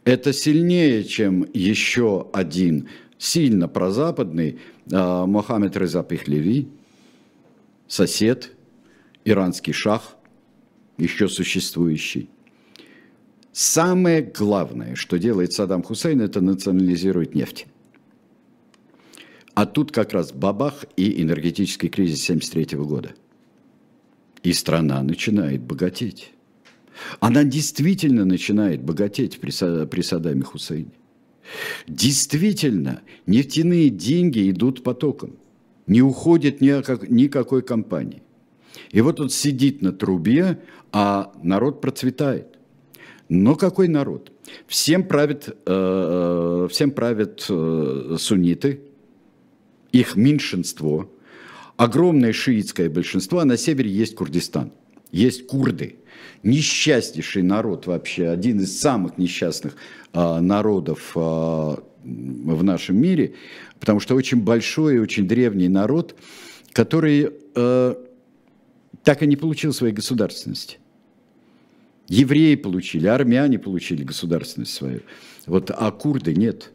[0.06, 4.60] Это сильнее, чем еще один сильно прозападный
[4.91, 6.69] Мохаммед Реза Пехлеви,
[7.88, 8.52] сосед,
[9.24, 10.15] иранский шах,
[10.98, 12.30] еще существующий.
[13.52, 17.67] Самое главное, что делает Саддам Хусейн, это национализирует нефть.
[19.54, 23.15] А тут как раз бабах и энергетический кризис 1973 года.
[24.43, 26.34] И страна начинает богатеть.
[27.19, 29.52] Она действительно начинает богатеть при,
[29.86, 30.91] при Саддаме Хусейне.
[31.88, 35.36] Действительно, нефтяные деньги идут потоком,
[35.88, 38.24] не уходит ни как, никакой компании.
[38.92, 42.58] И вот он сидит на трубе, а народ процветает.
[43.30, 44.32] Но какой народ?
[44.68, 48.82] Всем правят, э, э всем правят э, сунниты,
[49.92, 51.12] их меньшинство,
[51.78, 54.72] огромное шиитское большинство, а на севере есть Курдистан,
[55.12, 55.98] есть курды–
[56.44, 59.76] несчастнейший народ вообще, один из самых несчастных
[60.14, 63.34] а, народов а, в нашем мире,
[63.80, 66.16] потому что очень большой и очень древний народ,
[66.72, 67.98] который а,
[69.04, 70.78] так и не получил своей государственности.
[72.08, 75.02] Евреи получили, армяне получили государственность свою,
[75.48, 76.72] вот, а курды нет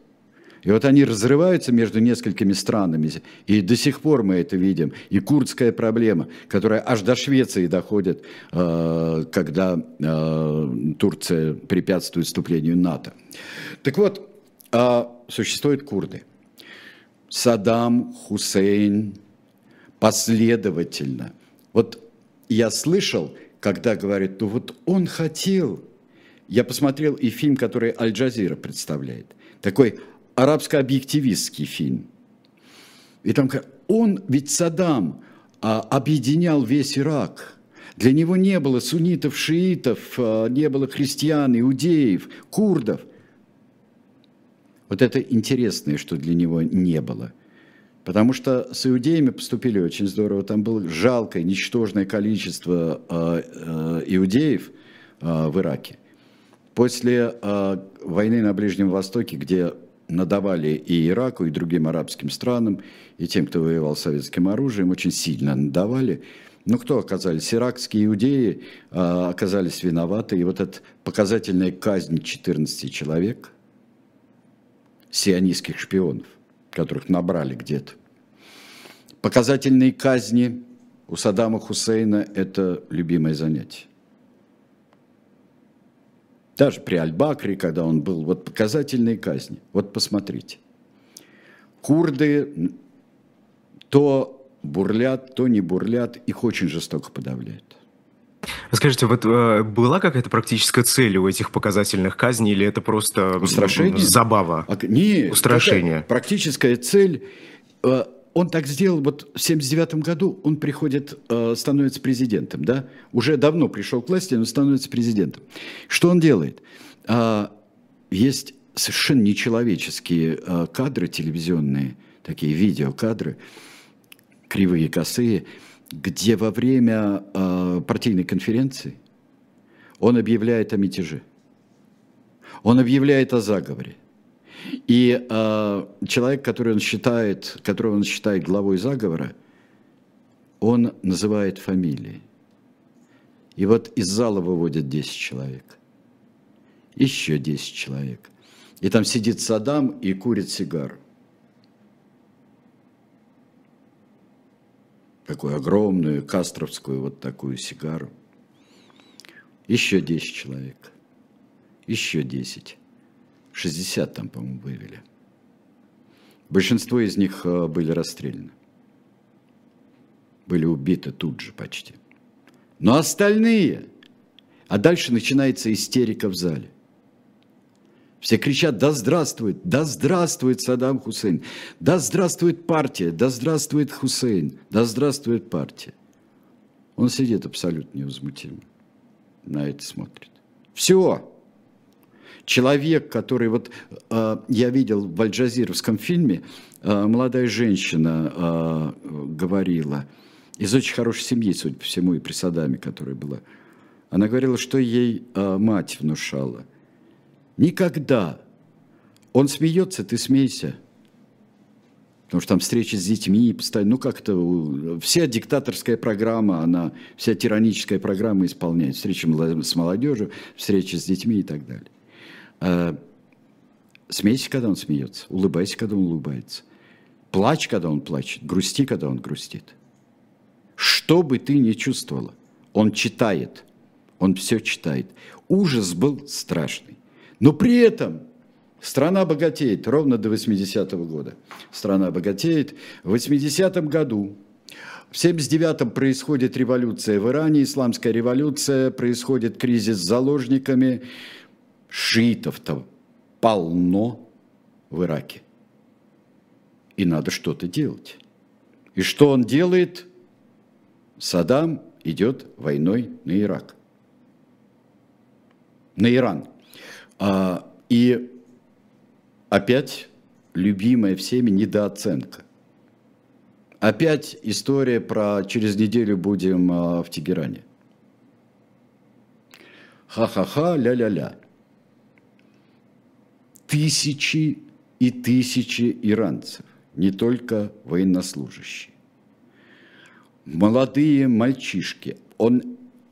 [0.63, 3.11] и вот они разрываются между несколькими странами,
[3.47, 4.93] и до сих пор мы это видим.
[5.09, 10.69] И курдская проблема, которая аж до Швеции доходит, э, когда э,
[10.99, 13.13] Турция препятствует вступлению НАТО.
[13.81, 14.29] Так вот,
[14.71, 16.23] э, существуют курды.
[17.29, 19.15] Саддам Хусейн
[19.99, 21.33] последовательно.
[21.73, 21.97] Вот
[22.49, 25.81] я слышал, когда говорят, ну вот он хотел.
[26.47, 29.27] Я посмотрел и фильм, который Аль-Джазира представляет.
[29.61, 29.99] Такой
[30.35, 32.07] арабско-объективистский фильм.
[33.23, 33.49] И там
[33.87, 35.21] он, ведь Саддам
[35.61, 37.57] а, объединял весь Ирак.
[37.97, 43.01] Для него не было суннитов, шиитов, а, не было христиан, иудеев, курдов.
[44.89, 47.33] Вот это интересное, что для него не было.
[48.03, 50.41] Потому что с иудеями поступили очень здорово.
[50.43, 54.71] Там было жалкое, ничтожное количество э, иудеев
[55.21, 55.99] в Ираке.
[56.73, 57.35] После
[58.01, 59.73] войны на Ближнем Востоке, где
[60.11, 62.81] надавали и Ираку, и другим арабским странам,
[63.17, 66.21] и тем, кто воевал советским оружием, очень сильно надавали.
[66.65, 67.53] Ну, кто оказались?
[67.53, 70.37] Иракские иудеи э, оказались виноваты.
[70.37, 73.51] И вот эта показательная казнь 14 человек,
[75.09, 76.27] сионистских шпионов,
[76.69, 77.93] которых набрали где-то.
[79.21, 80.63] Показательные казни
[81.07, 83.85] у Саддама Хусейна– это любимое занятие.
[86.57, 89.59] Даже при Аль-Бакре, когда он был, вот показательные казни.
[89.73, 90.57] Вот посмотрите.
[91.81, 92.71] Курды
[93.89, 97.75] то бурлят, то не бурлят, их очень жестоко подавляют.
[98.71, 103.97] Скажите, вот э, была какая-то практическая цель у этих показательных казней, или это просто Устрашение?
[103.97, 104.65] забава?
[104.67, 106.05] А, нет, Устрашение.
[106.07, 107.27] Практическая цель
[107.83, 113.37] э, он так сделал, вот в 79 году он приходит, э, становится президентом, да, уже
[113.37, 115.43] давно пришел к власти, но становится президентом.
[115.87, 116.61] Что он делает?
[117.07, 117.51] А,
[118.09, 123.37] есть совершенно нечеловеческие э, кадры телевизионные, такие видеокадры,
[124.47, 125.45] кривые, косые,
[125.91, 128.97] где во время э, партийной конференции
[129.99, 131.21] он объявляет о мятеже,
[132.63, 133.97] он объявляет о заговоре,
[134.87, 139.33] и э, человек, который он считает, которого он считает главой заговора,
[140.59, 142.21] он называет фамилии.
[143.55, 145.77] И вот из зала выводят 10 человек.
[146.95, 148.29] Еще 10 человек.
[148.79, 150.97] И там сидит Саддам и курит сигару.
[155.25, 158.09] Такую огромную, кастровскую вот такую сигару.
[159.67, 160.91] Еще 10 человек.
[161.87, 162.77] Еще 10.
[163.53, 165.01] 60 там, по-моему, вывели.
[166.49, 168.51] Большинство из них э, были расстреляны.
[170.47, 171.95] Были убиты тут же почти.
[172.79, 173.87] Но остальные...
[174.67, 176.71] А дальше начинается истерика в зале.
[178.21, 181.43] Все кричат, да здравствует, да здравствует Саддам Хусейн,
[181.79, 185.93] да здравствует партия, да здравствует Хусейн, да здравствует партия.
[186.95, 188.59] Он сидит абсолютно невозмутимо,
[189.43, 190.29] на это смотрит.
[190.73, 191.30] Все,
[192.51, 193.71] человек, который вот
[194.09, 196.41] э, я видел в альджазировском фильме,
[196.81, 200.05] э, молодая женщина э, говорила,
[200.57, 203.39] из очень хорошей семьи, судя по всему, и при Садаме, которая была.
[204.09, 206.65] Она говорила, что ей мать внушала.
[207.55, 208.41] Никогда.
[209.31, 210.75] Он смеется, ты смейся.
[212.25, 217.99] Потому что там встречи с детьми, постоянно, ну как-то вся диктаторская программа, она, вся тираническая
[217.99, 218.97] программа исполняет.
[218.97, 221.87] Встречи с молодежью, встречи с детьми и так далее.
[222.61, 222.95] Э,
[224.09, 226.63] смейся, когда он смеется, улыбайся, когда он улыбается.
[227.31, 229.73] Плачь, когда он плачет, грусти, когда он грустит.
[230.75, 232.33] Что бы ты ни чувствовала,
[232.73, 233.63] он читает,
[234.19, 235.07] он все читает.
[235.47, 236.97] Ужас был страшный.
[237.39, 238.21] Но при этом
[238.79, 241.35] страна богатеет ровно до 80-го года.
[241.71, 242.75] Страна богатеет.
[243.03, 244.35] В 80-м году
[245.11, 251.01] в 79-м происходит революция в Иране, исламская революция, происходит кризис с заложниками,
[251.91, 252.87] шиитов-то
[253.41, 254.27] полно
[254.89, 255.41] в Ираке.
[256.95, 258.17] И надо что-то делать.
[258.95, 260.07] И что он делает?
[261.19, 263.75] Саддам идет войной на Ирак.
[265.97, 266.47] На Иран.
[267.19, 268.31] А, и
[269.49, 270.07] опять
[270.53, 272.43] любимая всеми недооценка.
[273.81, 277.63] Опять история про через неделю будем а, в Тегеране.
[280.07, 281.40] Ха-ха-ха, ля-ля-ля
[283.71, 284.57] тысячи
[284.99, 288.93] и тысячи иранцев, не только военнослужащие.
[290.43, 292.17] Молодые мальчишки.
[292.37, 292.61] Он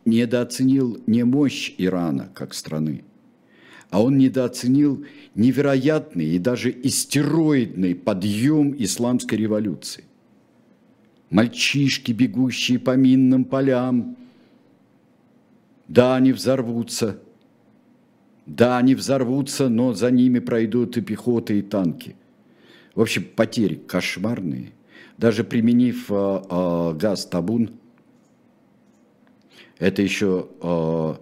[0.04, 3.06] недооценил не мощь Ирана как страны,
[3.90, 10.04] а он недооценил невероятный и даже истероидный подъем исламской революции.
[11.30, 14.18] Мальчишки, бегущие по минным полям,
[15.88, 17.22] да, они взорвутся–
[18.50, 22.16] да, они взорвутся, но за ними пройдут и пехота, и танки.
[22.96, 24.72] В общем, потери кошмарные.
[25.20, 27.72] Даже применив э, э, газ табун,
[29.78, 31.16] это еще э,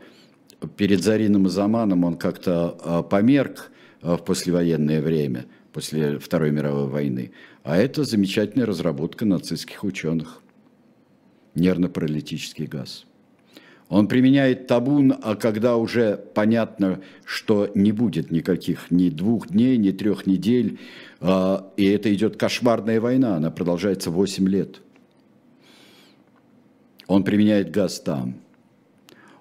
[0.78, 7.32] перед Зарином Заманом он как-то э, померк э, в послевоенное время, после Второй мировой войны.
[7.64, 10.42] А это замечательная разработка нацистских ученых.
[11.56, 13.07] Нервно-паралитический газ.
[13.90, 19.92] Он применяет табун, а когда уже понятно, что не будет никаких ни двух дней, ни
[19.92, 20.80] трех недель,
[21.22, 24.82] а, и это идет кошмарная война, она продолжается 8 лет.
[27.08, 28.36] Он применяет газ там.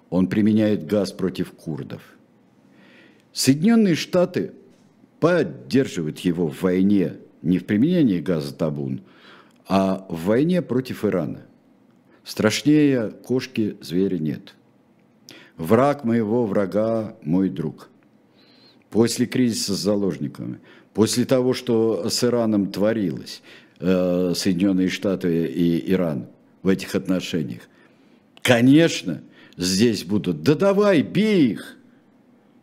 [0.09, 2.01] Он применяет газ против курдов.
[3.33, 4.53] Соединенные Штаты
[5.19, 9.01] поддерживают его в войне не в применении газа табун,
[9.67, 11.41] а в войне против Ирана.
[12.27, 14.53] Страшнее кошки зверя нет.
[15.55, 17.87] Враг моего врага– мой друг.
[18.89, 20.59] После кризиса с заложниками,
[20.93, 23.41] после того, что с Ираном творилось,
[23.79, 26.27] э, Соединенные Штаты и Иран
[26.63, 27.61] в этих отношениях,
[28.41, 29.21] конечно,
[29.55, 31.77] здесь будут, да давай, бей их,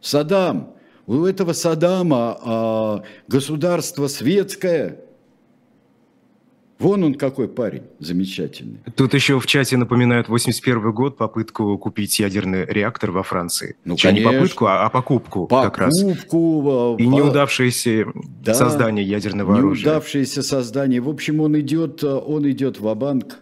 [0.02, 0.74] Саддам,
[1.06, 5.00] у этого Саддама а, государство светское–
[6.79, 8.81] Вон он какой парень замечательный.
[8.97, 13.77] Тут еще в чате напоминают 81 год, попытку купить ядерный реактор во Франции.
[13.85, 14.29] Ну, конечно.
[14.31, 16.03] Не попытку, а, а покупку, покупку как раз.
[16.03, 16.97] Покупку.
[16.99, 18.07] И неудавшееся
[18.43, 19.87] да, создание ядерного оружия.
[19.87, 21.01] Неудавшееся создание.
[21.01, 23.39] В общем, он идет, он идет в банк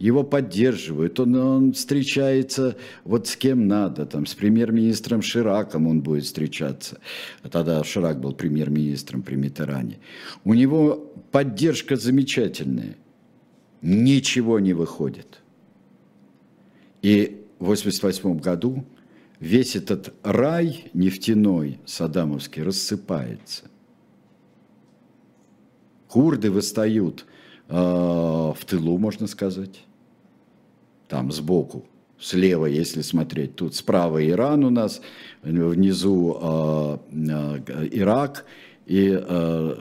[0.00, 6.24] его поддерживают, он, он встречается вот с кем надо, там, с премьер-министром Шираком он будет
[6.24, 6.98] встречаться.
[7.42, 9.98] Тогда Ширак был премьер-министром при Митеране.
[10.42, 12.96] У него поддержка замечательная.
[13.82, 15.40] Ничего не выходит.
[17.02, 18.86] И в 1988 году
[19.38, 23.64] весь этот рай нефтяной саддамовский рассыпается.
[26.08, 27.26] Курды восстают
[27.68, 29.84] э, в тылу, можно сказать
[31.10, 31.84] там сбоку,
[32.18, 33.56] слева, если смотреть.
[33.56, 35.02] Тут справа Иран у нас,
[35.42, 38.46] внизу э, э, Ирак
[38.86, 39.74] и э,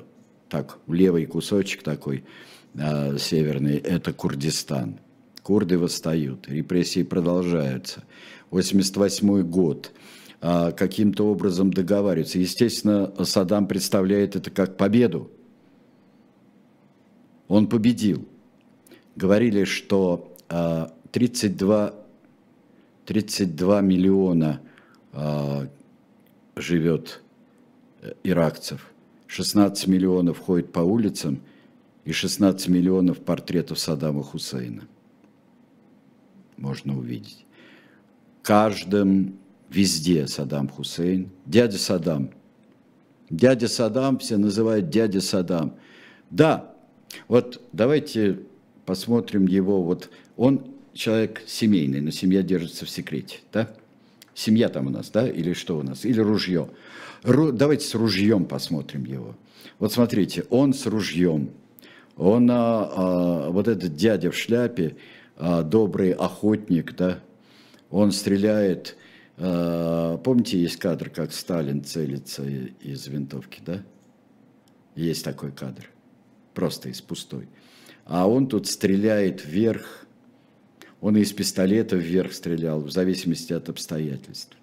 [0.49, 2.25] так левый кусочек такой
[2.73, 4.99] э, северный– это Курдистан.
[5.43, 8.03] Курды восстают, репрессии продолжаются.
[8.49, 9.91] 88 год
[10.41, 12.39] э, каким-то образом договариваются.
[12.39, 15.29] Естественно, Саддам представляет это как победу.
[17.47, 18.27] Он победил.
[19.15, 20.35] Говорили, что
[21.11, 21.93] 32,
[23.05, 24.61] 32 миллиона
[25.13, 25.67] э,
[26.55, 27.21] живет
[28.23, 28.91] иракцев,
[29.27, 31.41] 16 миллионов ходит по улицам
[32.05, 34.83] и 16 миллионов портретов Саддама Хусейна.
[36.57, 37.45] Можно увидеть.
[38.41, 39.37] Каждым,
[39.69, 42.31] везде Саддам Хусейн, дядя Саддам.
[43.29, 45.75] Дядя Саддам, все называют дядя Саддам.
[46.31, 46.73] Да,
[47.27, 48.39] вот давайте
[48.85, 50.65] посмотрим его, вот он
[50.99, 53.71] человек семейный, но семья держится в секрете, да?
[54.35, 56.69] Семья там у нас, да, или что у нас, или ружье.
[57.23, 59.35] Ру, давайте с ружьем посмотрим его.
[59.79, 61.51] Вот смотрите, он с ружьем,
[62.17, 64.97] он, а, а, вот этот дядя в шляпе,
[65.37, 67.19] а, добрый охотник, да,
[67.89, 68.97] он стреляет,
[69.37, 73.83] а, помните, есть кадр, как Сталин целится из винтовки, да?
[74.95, 75.89] Есть такой кадр,
[76.53, 77.47] просто из пустой.
[78.05, 80.05] А он тут стреляет вверх,
[81.01, 84.55] он из пистолета вверх стрелял, в зависимости от обстоятельств.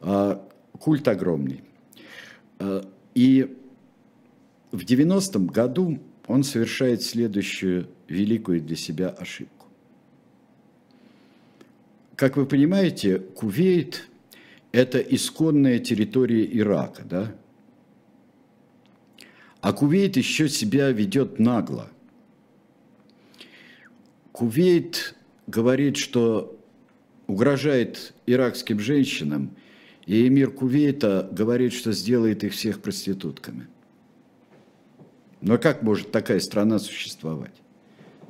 [0.00, 0.46] А,
[0.78, 1.62] культ огромный.
[2.58, 3.56] А, и
[4.70, 9.66] в 90-м году он совершает следующую великую для себя ошибку.
[12.14, 14.08] Как вы понимаете, Кувейт–
[14.72, 17.34] это исконная территория Ирака, да?
[19.60, 21.90] А Кувейт еще себя ведет нагло.
[24.36, 25.14] Кувейт
[25.46, 26.60] говорит, что
[27.26, 29.56] угрожает иракским женщинам,
[30.04, 33.66] и эмир Кувейта говорит, что сделает их всех проститутками.
[35.40, 37.54] Но как может такая страна существовать?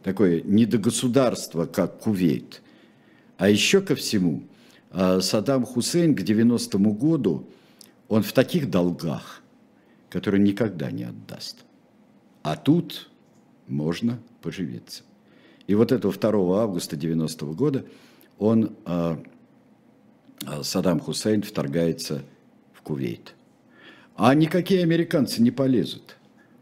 [0.05, 2.63] Такое недогосударство, как Кувейт.
[3.37, 4.45] А еще ко всему,
[4.93, 7.49] а, Саддам Хусейн к 90-му году,
[8.07, 9.43] он в таких долгах,
[10.09, 11.65] которые никогда не отдаст.
[12.45, 13.11] А тут
[13.67, 15.03] можно поживиться.
[15.67, 17.85] И вот этого 2 августа 90 -го года
[18.39, 19.23] он, а,
[20.45, 22.23] а, Саддам Хусейн, вторгается
[22.73, 23.35] в Кувейт.
[24.15, 26.17] А никакие американцы не полезут.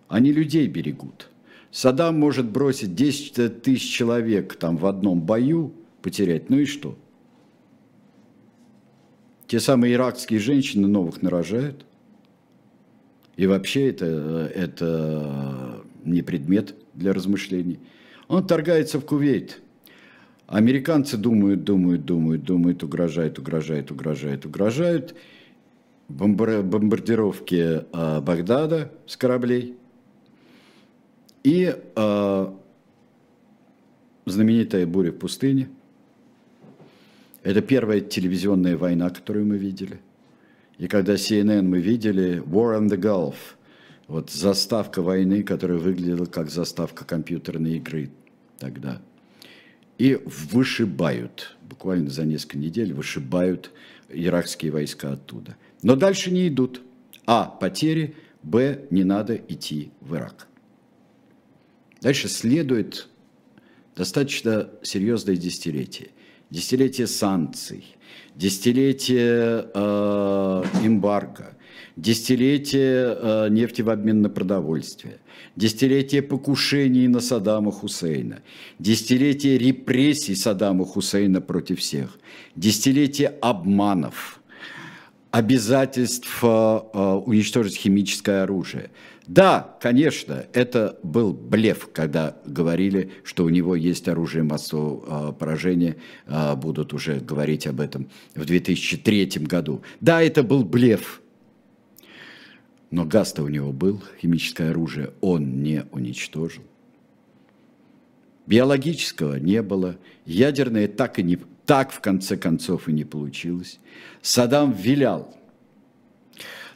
[0.08, 1.28] Они людей берегут.
[1.70, 6.96] Саддам может бросить 10 тысяч человек там в одном бою, потерять, ну и что?
[9.46, 11.84] Те самые иракские женщины новых нарожают.
[13.36, 17.80] И вообще это, это не предмет для размышлений.
[18.28, 19.60] Он торгается в Кувейт.
[20.46, 25.14] Американцы думают, думают, думают, думают, угрожают, угрожают, угрожают, угрожают.
[26.08, 29.76] Бомбардировки э, Багдада с кораблей.
[31.42, 32.52] И э,
[34.26, 35.68] знаменитая буря в пустыне.
[37.42, 40.00] Это первая телевизионная война, которую мы видели.
[40.78, 43.34] И когда CNN мы видели War on the Gulf,
[44.08, 48.10] вот заставка войны, которая выглядела как заставка компьютерной игры
[48.58, 49.00] тогда.
[49.98, 53.70] И вышибают, буквально за несколько недель вышибают
[54.08, 55.56] иракские войска оттуда.
[55.82, 56.82] Но дальше не идут.
[57.26, 57.44] А.
[57.44, 58.16] Потери.
[58.42, 58.86] Б.
[58.90, 60.48] Не надо идти в Ирак.
[62.02, 63.08] Дальше следует
[63.96, 66.10] достаточно серьезное десятилетие.
[66.50, 67.96] Десятилетие санкций,
[68.36, 71.53] десятилетие э, эмбарго,
[71.96, 75.18] десятилетие э, нефти в обмен на продовольствие,
[75.56, 78.42] десятилетие покушений на Саддама Хусейна,
[78.78, 82.18] десятилетие репрессий Саддама Хусейна против всех,
[82.56, 84.40] десятилетие обманов,
[85.30, 88.90] обязательств э, э, уничтожить химическое оружие.
[89.26, 95.96] Да, конечно, это был блеф, когда говорили, что у него есть оружие массового поражения,
[96.56, 99.80] будут уже говорить об этом в 2003 году.
[100.02, 101.22] Да, это был блеф,
[102.94, 106.62] но газ-то у него был, химическое оружие он не уничтожил.
[108.46, 113.80] Биологического не было, ядерное так и не, так в конце концов и не получилось.
[114.22, 115.34] Саддам вилял–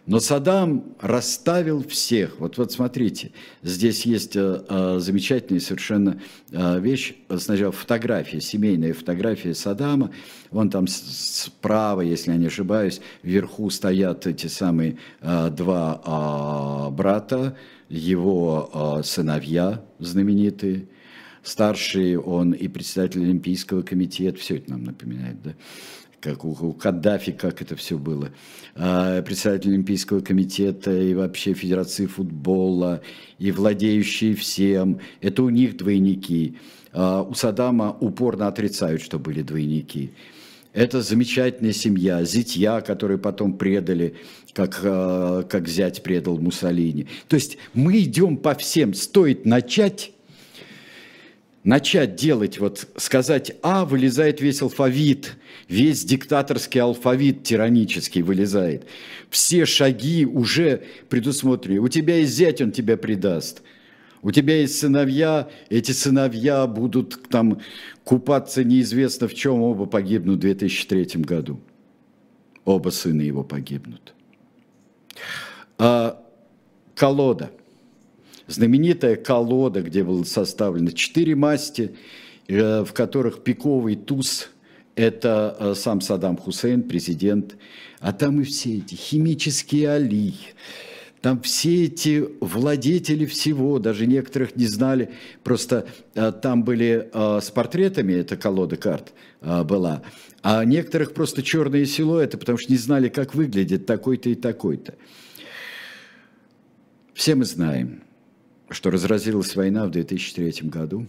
[0.09, 2.41] но Саддам расставил всех.
[2.41, 3.31] Вот, вот смотрите,
[3.63, 6.19] здесь есть э, э, замечательная совершенно
[6.51, 7.13] э, вещь.
[7.37, 10.11] Сначала фотография, семейная фотография Саддама.
[10.51, 17.55] Вон там справа, если я не ошибаюсь, вверху стоят эти самые э, два э, брата,
[17.91, 20.89] его э, сыновья знаменитые.
[21.43, 25.55] Старший он и председатель Олимпийского комитета, все это нам напоминает, да?
[26.21, 28.31] Как у, у Каддафи, как это все было,
[28.75, 33.03] а, председатель Олимпийского комитета и вообще Федерации футбола,
[33.39, 36.57] и владеющие всем, это у них двойники.
[36.93, 40.12] А, у Саддама упорно отрицают, что были двойники.
[40.73, 44.16] Это замечательная семья, зятья, которые потом предали,
[44.53, 47.07] как, а, как зять предал Муссолини.
[47.29, 50.12] То есть мы идем по всем, стоит начать
[51.69, 55.37] начать делать, вот сказать А, вылезает весь алфавит,
[55.69, 58.87] весь диктаторский алфавит тиранический вылезает.
[59.29, 61.81] Все шаги уже предусмотрены.
[61.81, 63.61] У тебя есть зять, он тебя предаст.
[64.23, 67.61] У тебя есть сыновья, эти сыновья будут там
[68.03, 71.61] купаться неизвестно в чем, оба погибнут в 2003 году.
[72.64, 74.14] Оба сына его погибнут.
[75.77, 76.19] А,
[76.95, 77.51] колода–
[78.49, 81.95] знаменитая колода, где было составлено четыре масти,
[82.49, 84.49] э, в которых пиковый туз–
[84.97, 87.57] это э, сам Саддам Хусейн, президент,
[88.01, 90.35] а там и все эти химические али,
[91.21, 95.11] там все эти владетели всего, даже некоторых не знали,
[95.45, 100.03] просто э, там были с портретами, эта колода карт была,
[100.43, 104.95] а некоторых просто черные силуэты, потому что не знали, как выглядит такой-то и такой-то.
[107.15, 108.03] Все мы знаем–
[108.71, 111.07] что разразилась война в 2003 году.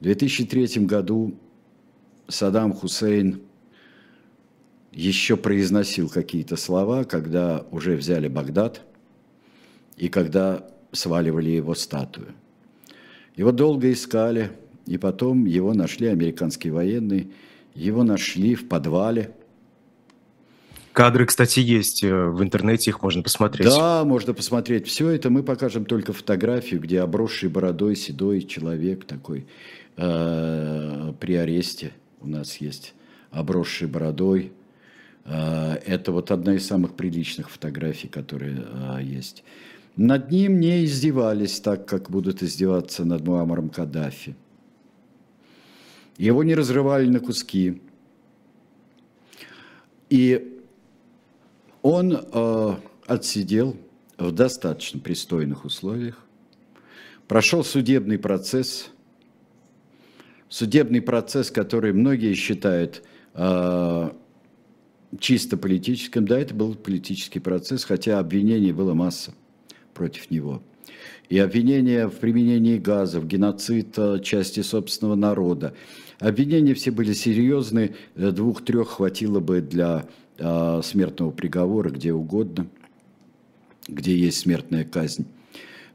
[0.00, 1.34] В 2003 году
[2.28, 3.40] Саддам Хусейн
[4.92, 8.82] еще произносил какие-то слова, когда уже взяли Багдад
[9.96, 12.34] и когда сваливали его статую.
[13.36, 14.52] Его долго искали,
[14.86, 17.28] и потом его нашли американские военные,
[17.74, 19.34] его нашли в подвале–
[20.94, 23.66] Кадры, кстати, есть э, в интернете, их можно посмотреть.
[23.66, 24.86] Да, можно посмотреть.
[24.86, 29.44] Все это мы покажем только фотографию, где обросший бородой седой человек такой
[29.96, 32.94] э, при аресте у нас есть.
[33.32, 34.52] Обросший бородой.
[35.24, 38.64] Э, это вот одна из самых приличных фотографий, которые
[39.02, 39.42] есть.
[39.96, 44.36] Над ним не издевались так, как будут издеваться над Муаммаром Каддафи.
[46.18, 47.82] Его не разрывали на куски.
[50.08, 50.53] И
[51.84, 52.74] он э,
[53.06, 53.76] отсидел
[54.16, 56.18] в достаточно пристойных условиях,
[57.28, 58.88] прошел судебный процесс,
[60.48, 63.02] судебный процесс, который многие считают
[63.34, 64.10] э,
[65.20, 66.26] чисто политическим.
[66.26, 69.34] Да, это был политический процесс, хотя обвинений было масса
[69.92, 70.62] против него.
[71.28, 75.74] И обвинения в применении газов, геноцид э, части собственного народа.
[76.18, 80.06] Обвинения все были серьезные, двух-трех хватило бы для
[80.36, 82.66] смертного приговора где угодно,
[83.86, 85.26] где есть смертная казнь.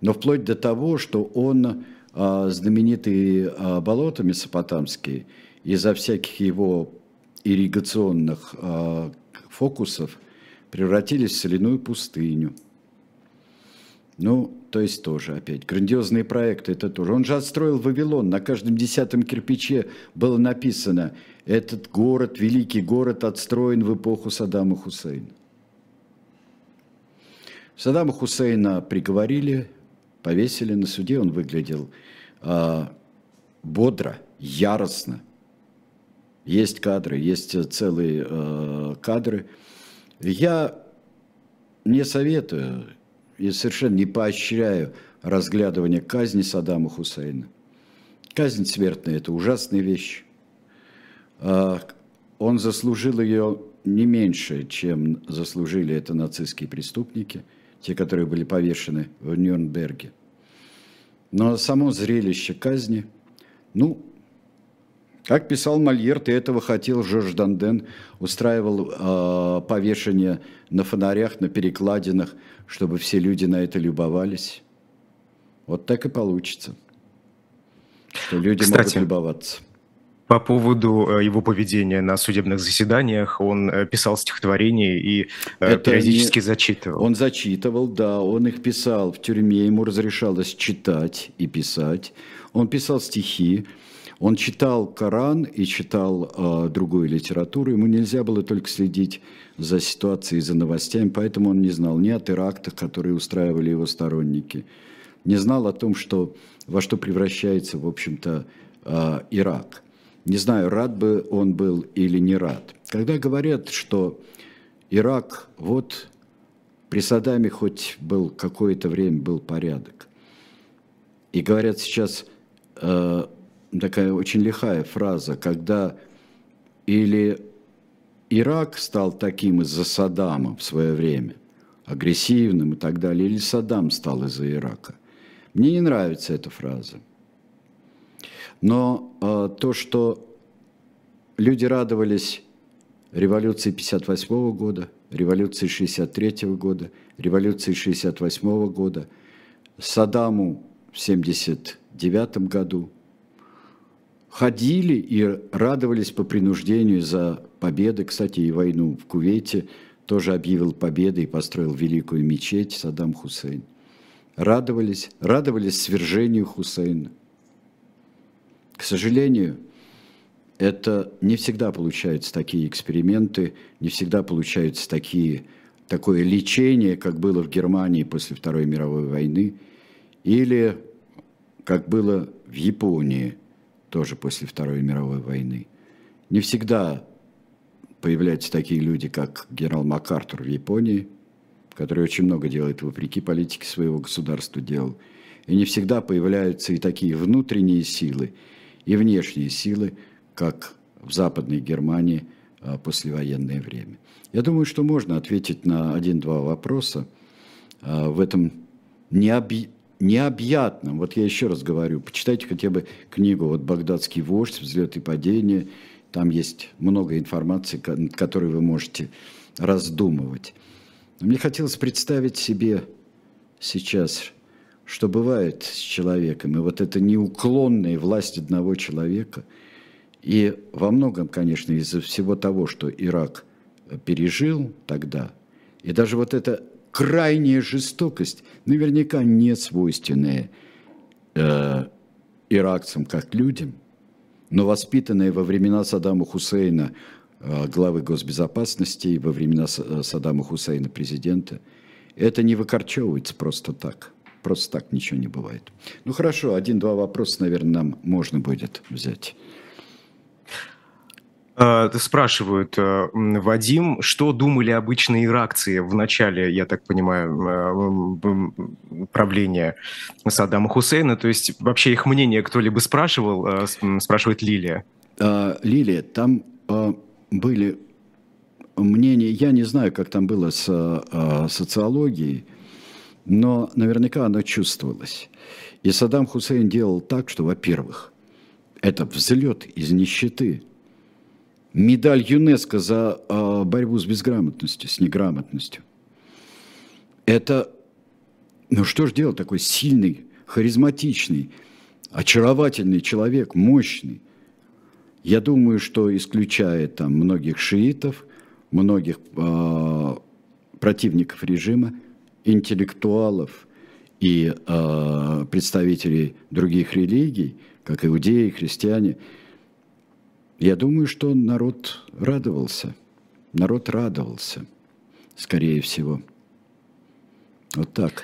[0.01, 5.25] Но вплоть до того, что он а, знаменитые а, болота месопотамские,
[5.63, 6.89] из-за всяких его
[7.43, 8.55] ирригационных
[9.49, 10.19] фокусов
[10.71, 12.53] превратились в соляную пустыню.
[14.17, 17.13] Ну, то есть тоже опять грандиозные проекты, это тоже.
[17.13, 21.13] Он же отстроил Вавилон, на каждом десятом кирпиче было написано,
[21.45, 25.30] этот город, великий город, отстроен в эпоху Саддама Хусейна.
[27.76, 29.70] Саддама Хусейна приговорили,
[30.22, 31.89] повесили на суде, он выглядел
[32.41, 32.93] а,
[33.63, 35.22] бодро, яростно.
[36.45, 39.47] Есть кадры, есть целые а, кадры.
[40.20, 40.84] Я
[41.86, 42.86] не советую
[43.39, 47.47] и совершенно не поощряю разглядывание казни Саддама Хусейна.
[48.35, 50.23] Казнь смертная– это ужасная вещь.
[51.39, 51.81] А,
[52.37, 57.43] он заслужил ее не меньше, чем заслужили это нацистские преступники,
[57.81, 60.11] те, которые были повешены в Нюрнберге.
[61.31, 63.05] Но само зрелище казни,
[63.73, 64.05] ну,
[65.26, 67.88] как писал Мольер, ты этого хотел, Жорж Данден
[68.20, 72.34] устраивал э, повешение на фонарях, на перекладинах,
[72.65, 74.63] чтобы все люди на это любовались.
[75.67, 76.76] Вот так и получится,
[78.11, 79.57] что люди Кстати, могут любоваться.
[80.30, 85.28] По поводу э, его поведения на судебных заседаниях, он э, писал стихотворения и
[85.59, 86.43] э, Это периодически не...
[86.43, 87.03] зачитывал.
[87.03, 92.13] Он зачитывал, да, он их писал в тюрьме, ему разрешалось читать и писать.
[92.53, 93.65] Он писал стихи,
[94.20, 97.72] он читал Коран и читал э, другую литературу.
[97.72, 99.22] Ему нельзя было только следить
[99.57, 104.65] за ситуацией, за новостями, поэтому он не знал ни о терактах, которые устраивали его сторонники,
[105.24, 106.36] не знал о том, что,
[106.67, 108.45] во что превращается, в общем-то,
[108.84, 109.84] э, Ирак.
[110.26, 112.76] Не знаю, рад бы он был или не рад.
[112.88, 114.20] Когда говорят, что
[114.89, 116.09] Ирак, вот
[116.89, 120.09] при Саддаме хоть был какое-то время был порядок,
[121.32, 122.26] и говорят сейчас
[122.82, 123.26] э,
[123.78, 125.95] такая очень лихая фраза, когда
[126.86, 127.39] или
[128.30, 131.36] Ирак стал таким из-за Саддама в свое время,
[131.86, 134.95] агрессивным и так далее, или Саддам стал из-за Ирака.
[135.53, 136.97] Мне не нравится эта фраза.
[138.61, 140.28] Но э, то, что
[141.38, 142.43] люди радовались
[143.11, 149.07] революции 58 года, революции 63 года, революции 68 года,
[149.78, 152.89] Саддаму в 79 году–
[154.30, 158.05] ходили и радовались по принуждению за победы.
[158.05, 159.67] Кстати, и войну в Кувейте
[160.05, 163.63] тоже объявил победы и построил великую мечеть Саддам Хусейн.
[164.36, 167.11] Радовались, радовались свержению Хусейна.
[168.77, 169.57] К сожалению,
[170.57, 175.43] это не всегда получаются такие эксперименты, не всегда получаются такие,
[175.88, 179.55] такое лечение, как было в Германии после Второй мировой войны,
[180.23, 180.77] или
[181.65, 183.36] как было в Японии–
[183.89, 185.67] тоже после Второй мировой войны.
[186.29, 187.03] Не всегда
[188.01, 191.07] появляются такие люди, как генерал МакАртур в Японии,
[191.73, 194.97] который очень много делает вопреки политике своего государства делал.
[195.47, 198.33] И не всегда появляются и такие внутренние силы,
[198.85, 199.93] и внешние силы,
[200.35, 202.25] как в Западной Германии
[202.61, 203.97] а, послевоенное время.
[204.31, 207.07] Я думаю, что можно ответить на один-два вопроса
[207.81, 208.51] а, в этом
[209.09, 209.69] необъ
[209.99, 210.97] необъятном.
[210.99, 214.61] Вот я еще раз говорю, почитайте хотя бы книгу вот «Багдадский вождь.
[214.61, 215.67] Взлет и падение».
[216.11, 219.09] Там есть много информации, над которой вы можете
[219.57, 220.53] раздумывать.
[221.19, 222.83] Но мне хотелось представить себе
[223.59, 224.31] сейчас,
[224.85, 229.43] что бывает с человеком, и вот эта неуклонная власть одного человека,
[230.23, 233.45] и во многом, конечно, из-за всего того, что Ирак
[234.05, 235.31] пережил тогда,
[235.83, 240.49] и даже вот это крайняя жестокость, наверняка не свойственная
[241.35, 241.85] э,
[242.49, 243.73] иракцам как людям,
[244.49, 246.93] но воспитанная во времена Саддама Хусейна,
[247.39, 251.61] э, главы госбезопасности, и во времена э, Саддама Хусейна, президента,
[252.15, 254.13] это не выкорчевывается просто так.
[254.41, 255.63] Просто так ничего не бывает.
[256.05, 259.35] Ну хорошо, один-два вопроса, наверное, нам можно будет взять.
[261.62, 269.76] Э, спрашивают, э, Вадим, что думали обычные иракцы в начале, я так понимаю, э, правления
[270.26, 271.18] Саддама Хусейна?
[271.18, 273.68] То есть вообще их мнение кто-либо спрашивал,
[273.99, 274.86] спрашивает Лилия?
[275.20, 276.43] Лилия, там
[277.30, 277.78] были
[278.78, 280.64] мнения, я не знаю, как там было с
[281.49, 282.45] социологией,
[283.26, 285.30] но наверняка оно чувствовалось.
[285.84, 288.14] И Саддам Хусейн делал так, что, во-первых,
[288.82, 290.64] это взлет из нищеты–
[291.74, 295.84] медаль ЮНЕСКО за э, борьбу с безграмотностью, с неграмотностью.
[297.26, 297.72] Это,
[298.70, 301.51] ну что ж делать, такой сильный, харизматичный,
[302.11, 304.22] очаровательный человек, мощный.
[305.24, 308.26] Я думаю, что исключая там многих шиитов,
[308.72, 310.15] многих э,
[310.80, 311.93] противников режима,
[312.45, 313.67] интеллектуалов
[314.20, 319.17] и э, представителей других религий, как иудеи, христиане,
[320.60, 322.95] я думаю, что народ радовался.
[323.53, 324.66] Народ радовался,
[325.36, 326.22] скорее всего.
[327.76, 328.24] Вот так.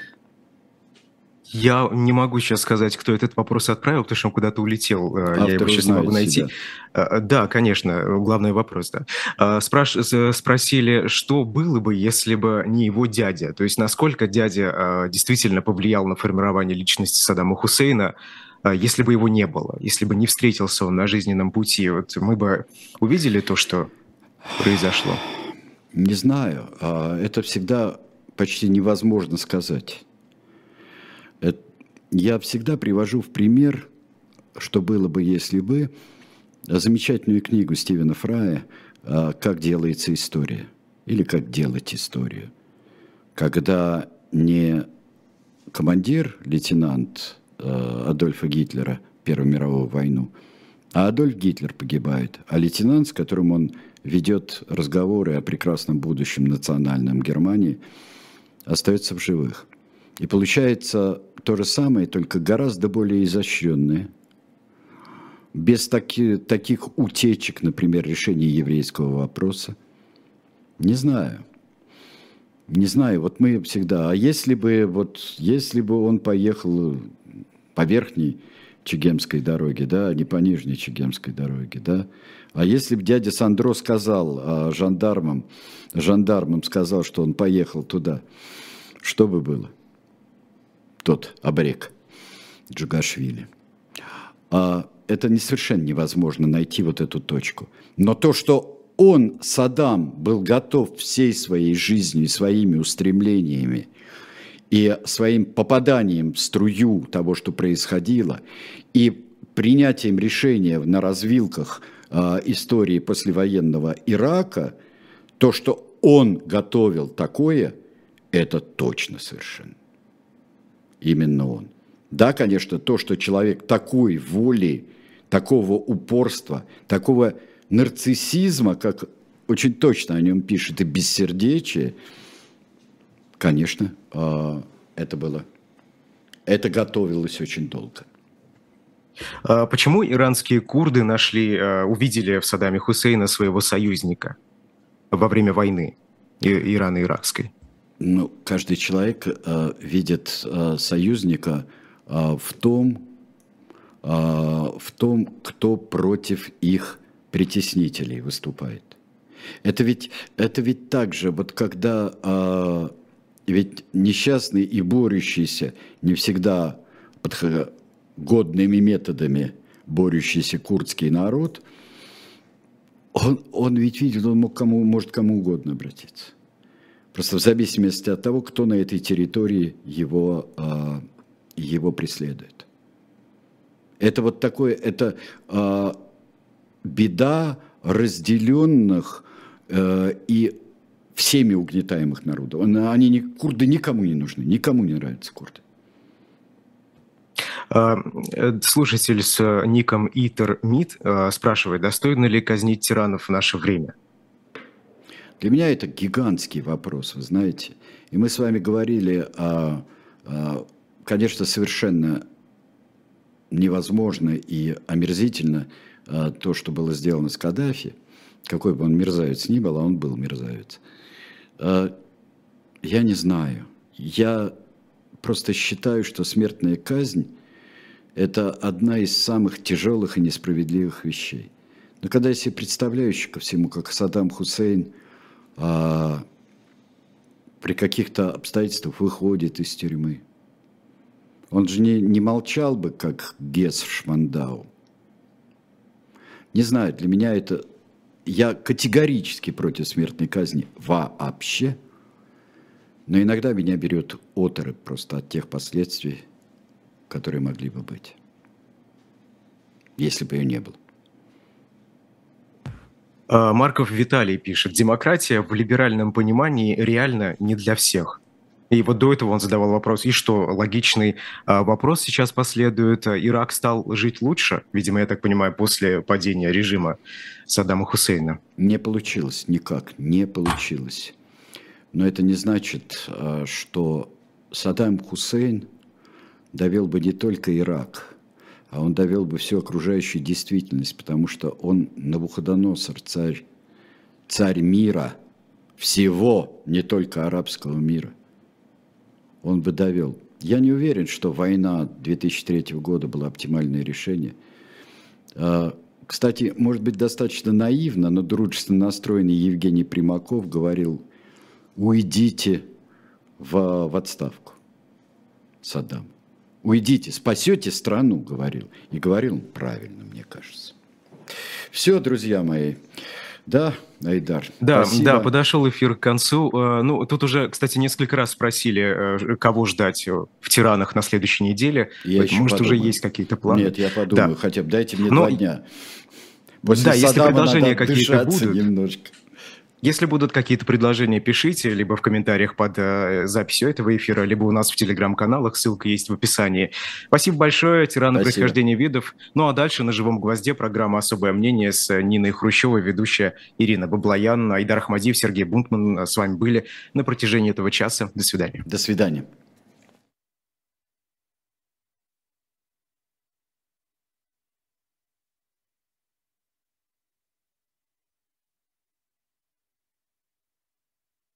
[1.47, 5.15] Я не могу сейчас сказать, кто этот вопрос отправил, потому что он куда-то улетел.
[5.15, 6.41] Автор я его сейчас не могу найти.
[6.41, 6.47] Себя.
[6.93, 9.05] А, да, конечно, главный вопрос, да.
[9.37, 9.95] А, спраш...
[10.33, 13.53] Спросили, что было бы, если бы не его дядя?
[13.53, 18.15] То есть насколько дядя действительно повлиял на формирование личности Саддама Хусейна,
[18.73, 22.35] если бы его не было, если бы не встретился он на жизненном пути, вот мы
[22.35, 22.65] бы
[22.99, 23.89] увидели то, что
[24.59, 25.17] произошло?
[25.93, 26.69] Не знаю.
[26.81, 27.99] Это всегда
[28.35, 30.03] почти невозможно сказать.
[32.11, 33.87] Я всегда привожу в пример,
[34.57, 35.91] что было бы, если бы,
[36.63, 38.65] замечательную книгу Стивена Фрая
[39.03, 40.67] а, «Как делается история»
[41.05, 42.51] или «Как делать историю»,
[43.33, 44.85] когда не
[45.71, 50.31] командир, лейтенант а, Адольфа Гитлера Первую мировую войну,
[50.93, 53.71] а Адольф Гитлер погибает, а лейтенант, с которым он
[54.03, 57.79] ведет разговоры о прекрасном будущем национальном Германии,
[58.65, 59.65] остается в живых.
[60.19, 64.09] И получается то же самое, только гораздо более изощренное,
[65.55, 69.75] без таки, таких утечек, например, решения еврейского вопроса.
[70.77, 71.43] Не знаю.
[72.67, 76.97] Не знаю, вот мы всегда, а если бы, вот, если бы он поехал
[77.75, 78.39] по верхней
[78.83, 82.07] Чегемской дороге, да, а не по нижней Чегемской дороге, да,
[82.53, 85.45] а если бы дядя Сандро сказал а жандармам,
[85.93, 88.21] жандармам сказал, что он поехал туда,
[89.01, 89.69] что бы было?
[91.05, 91.91] тот обрек
[92.73, 93.47] Джугашвили.
[94.49, 97.69] А это не совершенно невозможно найти вот эту точку.
[97.95, 103.87] Но то, что он, Саддам, был готов всей своей жизнью своими устремлениями
[104.69, 108.41] и своим попаданием в струю того, что происходило,
[108.93, 109.09] и
[109.53, 114.75] принятием решения на развилках э, истории послевоенного Ирака,
[115.37, 117.75] то, что он готовил такое,
[118.31, 119.75] это точно совершенно
[121.05, 121.67] именно он.
[122.11, 124.85] Да, конечно, то, что человек такой воли,
[125.29, 127.35] такого упорства, такого
[127.69, 129.05] нарциссизма, как
[129.47, 131.95] очень точно о нем пишет, и бессердечие,
[133.37, 134.63] конечно, а,
[134.95, 135.45] это было,
[136.45, 138.05] это готовилось очень долго.
[139.43, 144.37] А почему иранские курды нашли, а, увидели в Саддаме Хусейна своего союзника
[145.11, 145.95] во время войны
[146.41, 147.51] Ирано-Иракской?
[147.99, 151.65] ну, каждый человек э, видит э, союзника
[152.07, 153.07] э, в том,
[154.03, 156.99] э, в том, кто против их
[157.35, 158.95] притеснителей выступает.
[159.61, 162.89] Это ведь, это ведь так же, вот когда э,
[163.45, 166.79] ведь несчастный и борющийся не всегда
[167.21, 167.73] под
[168.15, 169.53] годными методами
[169.85, 171.61] борющийся курдский народ,
[173.11, 176.27] он, он ведь видит, он мог кому, может кому угодно обратиться.
[177.11, 181.03] Просто в зависимости от того, кто на этой территории его, а,
[181.57, 182.65] его преследует.
[183.99, 185.17] Это вот такое, это
[185.49, 185.99] а,
[186.85, 189.23] беда разделенных
[189.69, 190.59] э, и
[191.13, 192.61] всеми угнетаемых народов.
[192.61, 195.61] Они не, курды никому не нужны, никому не нравятся курды.
[197.69, 197.97] А,
[198.33, 200.97] э, слушатель с ником Итер Мид
[201.31, 203.95] спрашивает, достойно ли казнить тиранов в наше время?
[205.41, 207.73] Для меня это гигантский вопрос, вы знаете.
[208.11, 209.83] И мы с вами говорили о,
[210.25, 210.67] о
[211.05, 212.25] конечно, совершенно
[213.51, 215.67] невозможно и омерзительно
[216.05, 217.95] то, что было сделано с Каддафи.
[218.45, 220.79] Какой бы он мерзавец ни был, а он был мерзавец.
[221.57, 221.97] А,
[222.83, 223.65] я не знаю.
[223.95, 224.53] Я
[225.21, 227.27] просто считаю, что смертная казнь–
[228.15, 231.49] это одна из самых тяжелых и несправедливых вещей.
[232.01, 234.93] Но когда я себе представляю еще ко всему, как Саддам Хусейн–
[235.57, 236.23] а,
[237.61, 240.21] при каких-то обстоятельствах выходит из тюрьмы.
[241.49, 244.65] Он же не, не молчал бы, как Гес в Шмандау.
[246.55, 247.65] Не знаю, для меня это...
[248.25, 251.77] Я категорически против смертной казни вообще.
[253.07, 256.23] Но иногда меня берет оторопь просто от тех последствий,
[257.09, 258.15] которые могли бы быть,
[259.97, 260.75] если бы ее не было.
[263.27, 268.21] А, Марков Виталий пишет, демократия в либеральном понимании реально не для всех.
[268.69, 273.51] И вот до этого он задавал вопрос, и что, логичный а, вопрос сейчас последует, Ирак
[273.51, 276.97] стал жить лучше, видимо, я так понимаю, после падения режима
[277.45, 278.39] Саддама Хусейна?
[278.57, 281.13] Не получилось никак, не получилось.
[281.93, 284.11] Но это не значит, а, что
[284.51, 285.67] Саддам Хусейн
[286.53, 288.15] довел бы не только Ирак,
[288.71, 293.45] а он довел бы всю окружающую действительность, потому что он Навуходоносор, царь,
[294.27, 295.15] царь мира,
[295.75, 298.11] всего, не только арабского мира.
[299.45, 300.17] Он бы довел.
[300.41, 304.33] Я не уверен, что война 2003 года была оптимальное решение.
[305.35, 305.77] А,
[306.07, 310.99] кстати, может быть, достаточно наивно, но дружественно настроенный Евгений Примаков говорил,
[311.75, 312.63] уйдите
[313.37, 314.53] в, в отставку,
[315.61, 316.07] Саддам.
[316.63, 318.67] Уйдите, спасете страну, говорил.
[318.89, 320.73] И говорил правильно, мне кажется.
[321.69, 322.75] Все, друзья мои.
[323.45, 323.75] Да,
[324.05, 324.45] Айдар.
[324.59, 325.05] Да, спасибо.
[325.05, 326.49] да, подошел эфир к концу.
[326.53, 331.43] Э, ну, тут уже, кстати, несколько раз спросили, э, кого ждать в «Тиранах» на следующей
[331.43, 331.89] неделе.
[332.03, 332.65] Я Может, подумаю.
[332.65, 333.61] уже есть какие-то планы?
[333.61, 334.35] Нет, я подумаю, да.
[334.35, 335.27] хотя бы дайте мне Но...
[335.27, 335.63] два дня.
[336.65, 338.55] После да, если предложения какие-то будут.
[338.55, 339.11] Немножко.
[339.85, 344.51] Если будут какие-то предложения, пишите, либо в комментариях под э, записью этого эфира, либо у
[344.51, 346.71] нас в телеграм-каналах, ссылка есть в описании.
[347.05, 349.13] Спасибо большое, тираны происхождения видов.
[349.35, 354.51] Ну а дальше на «Живом гвозде» программа «Особое мнение» с Ниной Хрущевой, ведущая Ирина Баблоян,
[354.51, 356.65] Айдар Ахмадиев, Сергей Бунтман с вами были
[356.95, 358.09] на протяжении этого часа.
[358.15, 358.63] До свидания.
[358.65, 359.25] До свидания.